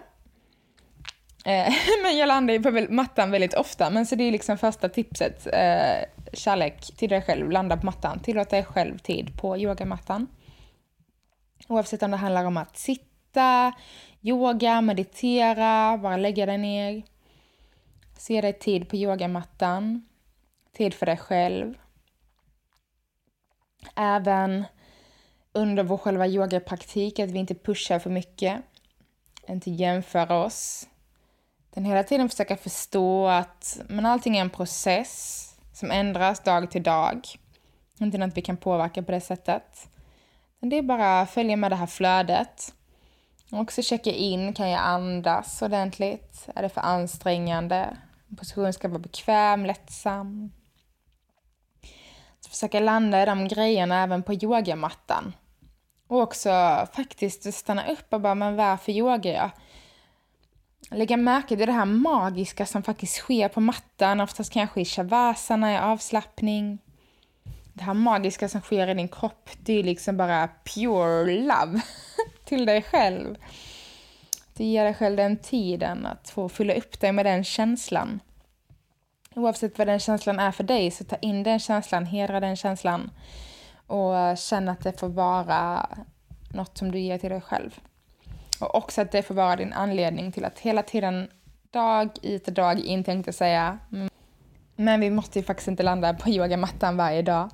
Eh, 1.45 1.73
men 2.03 2.17
jag 2.17 2.27
landar 2.27 2.53
ju 2.53 2.63
på 2.63 2.93
mattan 2.93 3.31
väldigt 3.31 3.53
ofta, 3.53 3.89
men 3.89 4.05
så 4.05 4.15
det 4.15 4.23
är 4.23 4.31
liksom 4.31 4.57
första 4.57 4.89
tipset. 4.89 5.47
Eh, 5.47 6.05
kärlek 6.33 6.81
till 6.97 7.09
dig 7.09 7.21
själv, 7.21 7.51
landa 7.51 7.77
på 7.77 7.85
mattan. 7.85 8.19
Tillåt 8.19 8.49
dig 8.49 8.63
själv 8.63 8.97
tid 8.97 9.37
på 9.37 9.57
yogamattan. 9.57 10.27
Oavsett 11.67 12.03
om 12.03 12.11
det 12.11 12.17
handlar 12.17 12.45
om 12.45 12.57
att 12.57 12.77
sitta, 12.77 13.73
yoga, 14.21 14.81
meditera, 14.81 15.97
bara 15.97 16.17
lägga 16.17 16.45
dig 16.45 16.57
ner. 16.57 17.03
Se 18.17 18.41
dig 18.41 18.53
tid 18.53 18.89
på 18.89 18.95
yogamattan. 18.95 20.05
Tid 20.77 20.93
för 20.93 21.05
dig 21.05 21.17
själv. 21.17 21.77
Även 23.95 24.65
under 25.51 25.83
vår 25.83 25.97
själva 25.97 26.27
yogapraktik, 26.27 27.19
att 27.19 27.31
vi 27.31 27.39
inte 27.39 27.55
pushar 27.55 27.99
för 27.99 28.09
mycket. 28.09 28.61
Inte 29.47 29.71
jämföra 29.71 30.43
oss. 30.43 30.87
Den 31.75 31.85
hela 31.85 32.03
tiden 32.03 32.29
försöka 32.29 32.57
förstå 32.57 33.27
att 33.27 33.79
men 33.87 34.05
allting 34.05 34.37
är 34.37 34.41
en 34.41 34.49
process 34.49 35.41
som 35.73 35.91
ändras 35.91 36.39
dag 36.39 36.71
till 36.71 36.83
dag. 36.83 37.27
Inte 37.99 38.17
något 38.17 38.37
vi 38.37 38.41
kan 38.41 38.57
påverka 38.57 39.03
på 39.03 39.11
det 39.11 39.21
sättet. 39.21 39.87
Det 40.59 40.77
är 40.77 40.81
bara 40.81 41.21
att 41.21 41.29
följa 41.29 41.57
med 41.57 41.71
det 41.71 41.75
här 41.75 41.87
flödet. 41.87 42.73
Också 43.51 43.81
checka 43.81 44.11
in, 44.11 44.53
kan 44.53 44.69
jag 44.69 44.81
andas 44.81 45.61
ordentligt? 45.61 46.49
Är 46.55 46.61
det 46.61 46.69
för 46.69 46.81
ansträngande? 46.81 47.97
Positionen 48.37 48.73
ska 48.73 48.87
vara 48.87 48.99
bekväm, 48.99 49.65
lättsam. 49.65 50.51
Så 52.39 52.49
försöka 52.49 52.79
landa 52.79 53.23
i 53.23 53.25
de 53.25 53.47
grejerna 53.47 54.03
även 54.03 54.23
på 54.23 54.33
yogamattan. 54.33 55.35
Och 56.07 56.19
också 56.19 56.49
faktiskt 56.93 57.53
stanna 57.53 57.87
upp 57.91 58.13
och 58.13 58.21
bara, 58.21 58.35
men 58.35 58.55
varför 58.55 58.91
yogar 58.91 59.31
jag? 59.31 59.51
Lägga 60.91 61.17
märke 61.17 61.47
till 61.47 61.67
det 61.67 61.71
här 61.71 61.85
magiska 61.85 62.65
som 62.65 62.83
faktiskt 62.83 63.15
sker 63.15 63.49
på 63.49 63.61
mattan, 63.61 64.21
oftast 64.21 64.53
kanske 64.53 64.81
i 64.81 64.85
shavasana, 64.85 65.73
i 65.73 65.77
avslappning. 65.77 66.79
Det 67.73 67.83
här 67.83 67.93
magiska 67.93 68.49
som 68.49 68.61
sker 68.61 68.87
i 68.87 68.93
din 68.93 69.07
kropp, 69.07 69.49
det 69.59 69.73
är 69.73 69.83
liksom 69.83 70.17
bara 70.17 70.49
pure 70.63 71.41
love. 71.41 71.81
till 72.45 72.65
dig 72.65 72.81
själv. 72.81 73.35
Du 74.53 74.63
ger 74.63 74.83
dig 74.83 74.93
själv 74.93 75.17
den 75.17 75.37
tiden 75.37 76.05
att 76.05 76.29
få 76.29 76.49
fylla 76.49 76.73
upp 76.73 76.99
dig 76.99 77.11
med 77.11 77.25
den 77.25 77.43
känslan. 77.43 78.19
Oavsett 79.35 79.77
vad 79.77 79.87
den 79.87 79.99
känslan 79.99 80.39
är 80.39 80.51
för 80.51 80.63
dig, 80.63 80.91
så 80.91 81.03
ta 81.03 81.15
in 81.15 81.43
den 81.43 81.59
känslan, 81.59 82.05
hedra 82.05 82.39
den 82.39 82.55
känslan 82.55 83.11
och 83.87 84.37
känn 84.37 84.69
att 84.69 84.83
det 84.83 84.99
får 84.99 85.09
vara 85.09 85.89
något 86.53 86.77
som 86.77 86.91
du 86.91 86.99
ger 86.99 87.17
till 87.17 87.29
dig 87.29 87.41
själv. 87.41 87.79
Och 88.59 88.75
också 88.75 89.01
att 89.01 89.11
det 89.11 89.23
får 89.23 89.35
vara 89.35 89.55
din 89.55 89.73
anledning 89.73 90.31
till 90.31 90.45
att 90.45 90.59
hela 90.59 90.83
tiden, 90.83 91.29
dag 91.71 92.09
ut 92.21 92.47
och 92.47 92.53
dag 92.53 92.79
in, 92.79 93.03
tänkte 93.03 93.33
säga, 93.33 93.79
mm. 93.91 94.09
men 94.75 94.99
vi 94.99 95.09
måste 95.09 95.39
ju 95.39 95.45
faktiskt 95.45 95.67
inte 95.67 95.83
landa 95.83 96.13
på 96.13 96.29
yogamattan 96.29 96.97
varje 96.97 97.21
dag. 97.21 97.49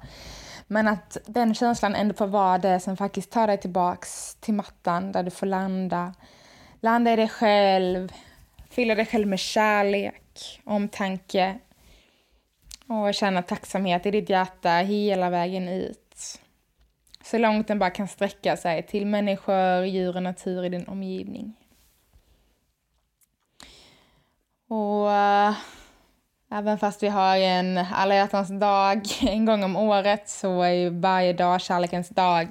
Men 0.68 0.88
att 0.88 1.18
den 1.26 1.56
känslan 1.56 1.96
ändå 1.96 2.14
får 2.14 2.28
vara 2.28 2.58
det 2.58 2.80
som 2.80 2.98
faktiskt 2.98 3.32
tar 3.32 3.48
dig 3.48 3.58
tillbaks 3.58 4.36
till 4.36 4.54
mattan 4.54 5.12
där 5.12 5.24
du 5.24 5.32
får 5.32 5.48
landa. 5.48 6.14
Landa 6.80 7.14
i 7.14 7.16
dig 7.16 7.30
själv, 7.30 8.12
fylla 8.70 8.96
dig 8.96 9.06
själv 9.06 9.28
med 9.28 9.40
kärlek, 9.40 10.62
omtanke 10.64 11.60
och 12.88 13.14
känna 13.14 13.42
tacksamhet 13.42 14.06
i 14.06 14.12
ditt 14.12 14.30
hjärta 14.30 14.70
hela 14.70 15.30
vägen 15.30 15.70
ut. 15.70 16.11
Så 17.24 17.38
långt 17.38 17.68
den 17.68 17.80
bara 17.80 17.90
kan 17.90 18.08
sträcka 18.08 18.58
sig 18.58 18.84
till 18.84 19.06
människor, 19.06 19.86
djur 19.86 20.16
och 20.16 20.24
natur 20.24 20.66
i 20.66 20.70
din 20.70 20.88
omgivning. 20.88 21.54
Och 24.68 25.12
eh, 25.12 25.54
Även 26.54 26.80
fast 26.80 27.04
vi 27.04 27.08
har 27.08 27.38
en 27.38 27.78
alla 27.78 28.16
hjärtans 28.16 28.50
dag 28.50 29.02
en 29.22 29.46
gång 29.46 29.64
om 29.64 29.76
året 29.76 30.30
så 30.30 30.62
är 30.62 30.72
ju 30.72 30.90
varje 30.90 31.34
dag 31.34 31.62
kärlekens 31.62 32.10
dag. 32.10 32.48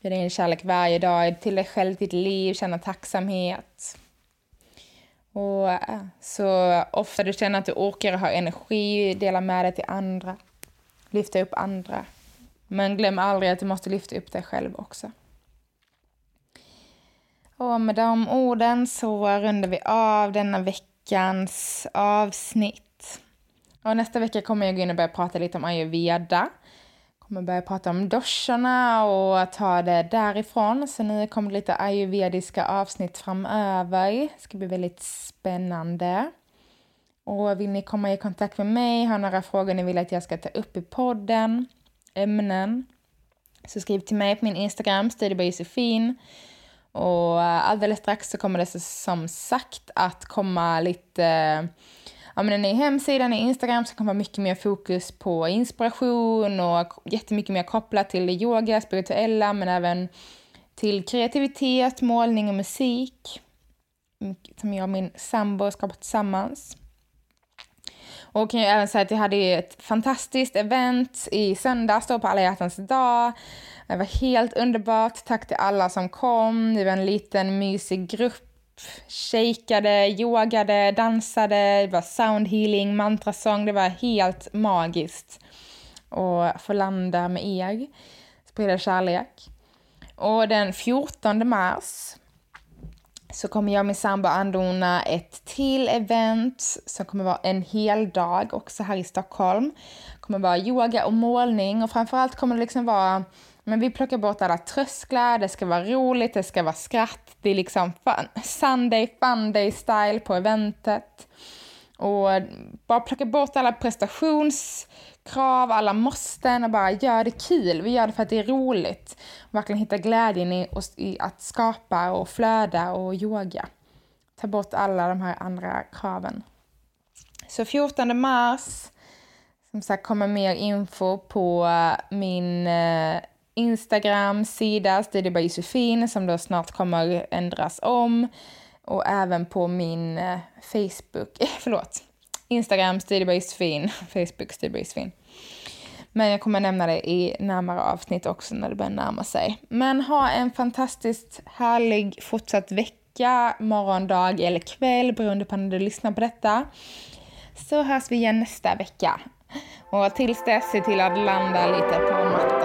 Bjuda 0.00 0.16
in 0.16 0.30
kärlek 0.30 0.64
varje 0.64 0.98
dag 0.98 1.40
till 1.40 1.54
dig 1.54 1.64
själv, 1.64 1.96
ditt 1.96 2.12
liv, 2.12 2.54
känna 2.54 2.78
tacksamhet. 2.78 3.98
Och 5.32 5.70
äh, 5.70 6.04
så 6.20 6.82
ofta 6.90 7.24
du 7.24 7.32
känner 7.32 7.58
att 7.58 7.66
du 7.66 7.72
orkar 7.72 8.12
och 8.12 8.18
har 8.18 8.30
energi, 8.30 9.14
dela 9.14 9.40
med 9.40 9.64
dig 9.64 9.74
till 9.74 9.84
andra. 9.88 10.36
Lyfta 11.10 11.40
upp 11.40 11.52
andra. 11.52 12.04
Men 12.72 12.96
glöm 12.96 13.18
aldrig 13.18 13.50
att 13.50 13.58
du 13.58 13.66
måste 13.66 13.90
lyfta 13.90 14.16
upp 14.16 14.32
dig 14.32 14.42
själv 14.42 14.74
också. 14.74 15.10
Och 17.56 17.80
med 17.80 17.94
de 17.94 18.28
orden 18.28 18.86
så 18.86 19.28
rundar 19.28 19.68
vi 19.68 19.80
av 19.84 20.32
denna 20.32 20.58
veckans 20.58 21.86
avsnitt. 21.94 23.20
Och 23.82 23.96
nästa 23.96 24.18
vecka 24.18 24.42
kommer 24.42 24.66
jag 24.66 24.76
gå 24.76 24.82
in 24.82 24.90
och 24.90 24.96
börja 24.96 25.08
prata 25.08 25.38
lite 25.38 25.58
om 25.58 25.64
ayurveda. 25.64 26.50
Kommer 27.18 27.42
börja 27.42 27.62
prata 27.62 27.90
om 27.90 28.08
doshorna 28.08 29.04
och 29.04 29.52
ta 29.52 29.82
det 29.82 30.08
därifrån. 30.10 30.88
Så 30.88 31.02
nu 31.02 31.26
kommer 31.26 31.50
det 31.50 31.54
lite 31.54 31.74
ayurvediska 31.74 32.66
avsnitt 32.66 33.18
framöver. 33.18 34.12
Det 34.12 34.40
ska 34.42 34.58
bli 34.58 34.66
väldigt 34.66 35.02
spännande. 35.02 36.30
Och 37.24 37.60
vill 37.60 37.70
ni 37.70 37.82
komma 37.82 38.12
i 38.12 38.16
kontakt 38.16 38.58
med 38.58 38.66
mig, 38.66 39.04
har 39.04 39.18
några 39.18 39.42
frågor 39.42 39.74
ni 39.74 39.82
vill 39.82 39.98
att 39.98 40.12
jag 40.12 40.22
ska 40.22 40.36
ta 40.36 40.48
upp 40.48 40.76
i 40.76 40.82
podden, 40.82 41.66
ämnen, 42.14 42.86
så 43.68 43.80
skriv 43.80 44.00
till 44.00 44.16
mig 44.16 44.36
på 44.36 44.44
min 44.44 44.56
Instagram, 44.56 45.10
Josefin. 45.20 46.16
Och 46.92 47.42
eh, 47.42 47.70
alldeles 47.70 47.98
strax 47.98 48.30
så 48.30 48.38
kommer 48.38 48.58
det 48.58 48.66
som 48.80 49.28
sagt 49.28 49.90
att 49.94 50.24
komma 50.24 50.80
lite 50.80 51.24
eh, 51.24 51.64
ja, 52.36 52.42
men 52.42 52.52
en 52.52 52.62
ny 52.62 52.72
hemsida, 52.72 53.24
en 53.24 53.30
ny 53.30 53.36
Instagram 53.36 53.84
som 53.84 53.96
kommer 53.96 54.14
mycket 54.14 54.38
mer 54.38 54.54
fokus 54.54 55.12
på 55.12 55.48
inspiration 55.48 56.60
och 56.60 56.92
jättemycket 57.04 57.52
mer 57.52 57.62
kopplat 57.62 58.10
till 58.10 58.30
yoga, 58.30 58.80
spirituella 58.80 59.52
men 59.52 59.68
även 59.68 60.08
till 60.74 61.04
kreativitet, 61.04 62.02
målning 62.02 62.48
och 62.48 62.54
musik 62.54 63.40
som 64.60 64.74
jag 64.74 64.82
och 64.82 64.88
min 64.88 65.10
sambo 65.16 65.70
skapat 65.70 66.00
tillsammans. 66.00 66.76
Och 68.32 68.50
kan 68.50 68.60
jag 68.60 68.72
även 68.72 68.88
säga 68.88 69.02
att 69.02 69.10
jag 69.10 69.18
hade 69.18 69.36
ett 69.36 69.82
fantastiskt 69.82 70.56
event 70.56 71.28
i 71.32 71.54
söndags 71.54 72.06
då 72.06 72.18
på 72.18 72.28
alla 72.28 72.42
hjärtans 72.42 72.76
dag. 72.76 73.32
Det 73.86 73.96
var 73.96 74.04
helt 74.04 74.52
underbart. 74.52 75.24
Tack 75.24 75.46
till 75.46 75.56
alla 75.56 75.88
som 75.88 76.08
kom. 76.08 76.74
Det 76.74 76.84
var 76.84 76.92
en 76.92 77.06
liten 77.06 77.58
mysig 77.58 78.08
grupp. 78.08 78.46
Shakade, 79.08 80.08
yogade, 80.08 80.92
dansade, 80.92 81.80
det 81.80 81.92
var 81.92 82.02
soundhealing, 82.02 82.96
mantrasång. 82.96 83.66
Det 83.66 83.72
var 83.72 83.88
helt 83.88 84.52
magiskt 84.52 85.40
att 86.08 86.62
få 86.62 86.72
landa 86.72 87.28
med 87.28 87.46
er. 87.46 87.86
Sprida 88.46 88.78
kärlek. 88.78 89.50
Och 90.14 90.48
den 90.48 90.72
14 90.72 91.48
mars 91.48 92.16
så 93.32 93.48
kommer 93.48 93.72
jag 93.72 93.80
och 93.80 93.86
min 93.86 93.94
sambo 93.94 94.28
anordna 94.28 95.02
ett 95.02 95.44
till 95.44 95.88
event 95.88 96.76
som 96.86 97.06
kommer 97.06 97.24
vara 97.24 97.38
en 97.42 97.62
hel 97.62 98.10
dag 98.10 98.54
också 98.54 98.82
här 98.82 98.96
i 98.96 99.04
Stockholm. 99.04 99.72
Det 100.14 100.20
kommer 100.20 100.38
vara 100.38 100.58
yoga 100.58 101.06
och 101.06 101.12
målning 101.12 101.82
och 101.82 101.90
framförallt 101.90 102.36
kommer 102.36 102.54
det 102.54 102.60
liksom 102.60 102.84
vara 102.84 103.24
men 103.64 103.80
vi 103.80 103.90
plockar 103.90 104.18
bort 104.18 104.42
alla 104.42 104.58
trösklar, 104.58 105.38
det 105.38 105.48
ska 105.48 105.66
vara 105.66 105.84
roligt, 105.84 106.34
det 106.34 106.42
ska 106.42 106.62
vara 106.62 106.74
skratt. 106.74 107.36
Det 107.42 107.50
är 107.50 107.54
liksom 107.54 107.92
fun, 108.04 108.42
Sunday 108.42 109.16
fun 109.20 109.52
day 109.52 109.72
style 109.72 110.20
på 110.20 110.34
eventet. 110.34 111.28
Och 112.00 112.28
bara 112.86 113.00
plocka 113.00 113.24
bort 113.24 113.56
alla 113.56 113.72
prestationskrav, 113.72 115.72
alla 115.72 115.92
måsten 115.92 116.64
och 116.64 116.70
bara 116.70 116.90
gör 116.90 117.24
det 117.24 117.48
kul. 117.48 117.82
Vi 117.82 117.90
gör 117.90 118.06
det 118.06 118.12
för 118.12 118.22
att 118.22 118.28
det 118.28 118.38
är 118.38 118.44
roligt. 118.44 119.16
Och 119.40 119.54
verkligen 119.54 119.78
hitta 119.78 119.96
glädjen 119.96 120.52
i, 120.52 120.68
i 120.96 121.16
att 121.20 121.42
skapa 121.42 122.10
och 122.10 122.28
flöda 122.28 122.92
och 122.92 123.14
yoga. 123.14 123.68
Ta 124.40 124.46
bort 124.46 124.74
alla 124.74 125.08
de 125.08 125.20
här 125.20 125.42
andra 125.42 125.82
kraven. 125.82 126.42
Så 127.48 127.64
14 127.64 128.20
mars, 128.20 128.88
som 129.70 129.82
sagt 129.82 130.06
kommer 130.06 130.26
mer 130.26 130.54
info 130.54 131.18
på 131.18 131.66
eh, 131.66 132.16
min 132.16 132.66
eh, 132.66 133.20
Instagram-sida, 133.54 135.02
Studio 135.02 135.32
by 135.32 135.40
Josefin, 135.40 136.08
som 136.08 136.26
då 136.26 136.38
snart 136.38 136.70
kommer 136.70 137.26
ändras 137.30 137.80
om. 137.82 138.28
Och 138.90 139.06
även 139.06 139.46
på 139.46 139.68
min 139.68 140.18
eh, 140.18 140.38
Facebook, 140.62 141.40
eh, 141.40 141.48
förlåt, 141.58 142.02
Instagram, 142.48 143.00
Studio 143.00 143.40
Facebook, 144.08 144.52
Studio. 144.52 145.10
Men 146.12 146.28
jag 146.28 146.40
kommer 146.40 146.60
nämna 146.60 146.86
det 146.86 147.10
i 147.10 147.36
närmare 147.40 147.80
avsnitt 147.80 148.26
också 148.26 148.54
när 148.54 148.68
det 148.68 148.74
börjar 148.74 148.90
närma 148.90 149.24
sig. 149.24 149.62
Men 149.68 150.00
ha 150.00 150.30
en 150.30 150.50
fantastiskt 150.50 151.40
härlig 151.46 152.22
fortsatt 152.22 152.72
vecka, 152.72 153.56
morgon, 153.60 154.06
dag 154.06 154.40
eller 154.40 154.60
kväll 154.60 155.12
beroende 155.12 155.44
på 155.44 155.56
när 155.56 155.70
du 155.70 155.78
lyssnar 155.78 156.12
på 156.12 156.20
detta. 156.20 156.66
Så 157.68 157.82
hörs 157.82 158.10
vi 158.10 158.16
igen 158.16 158.40
nästa 158.40 158.74
vecka. 158.74 159.20
Och 159.90 160.14
tills 160.14 160.44
dess, 160.44 160.70
se 160.70 160.80
till 160.80 161.00
att 161.00 161.18
landa 161.18 161.66
lite 161.66 161.98
på 161.98 162.24
mattan 162.24 162.59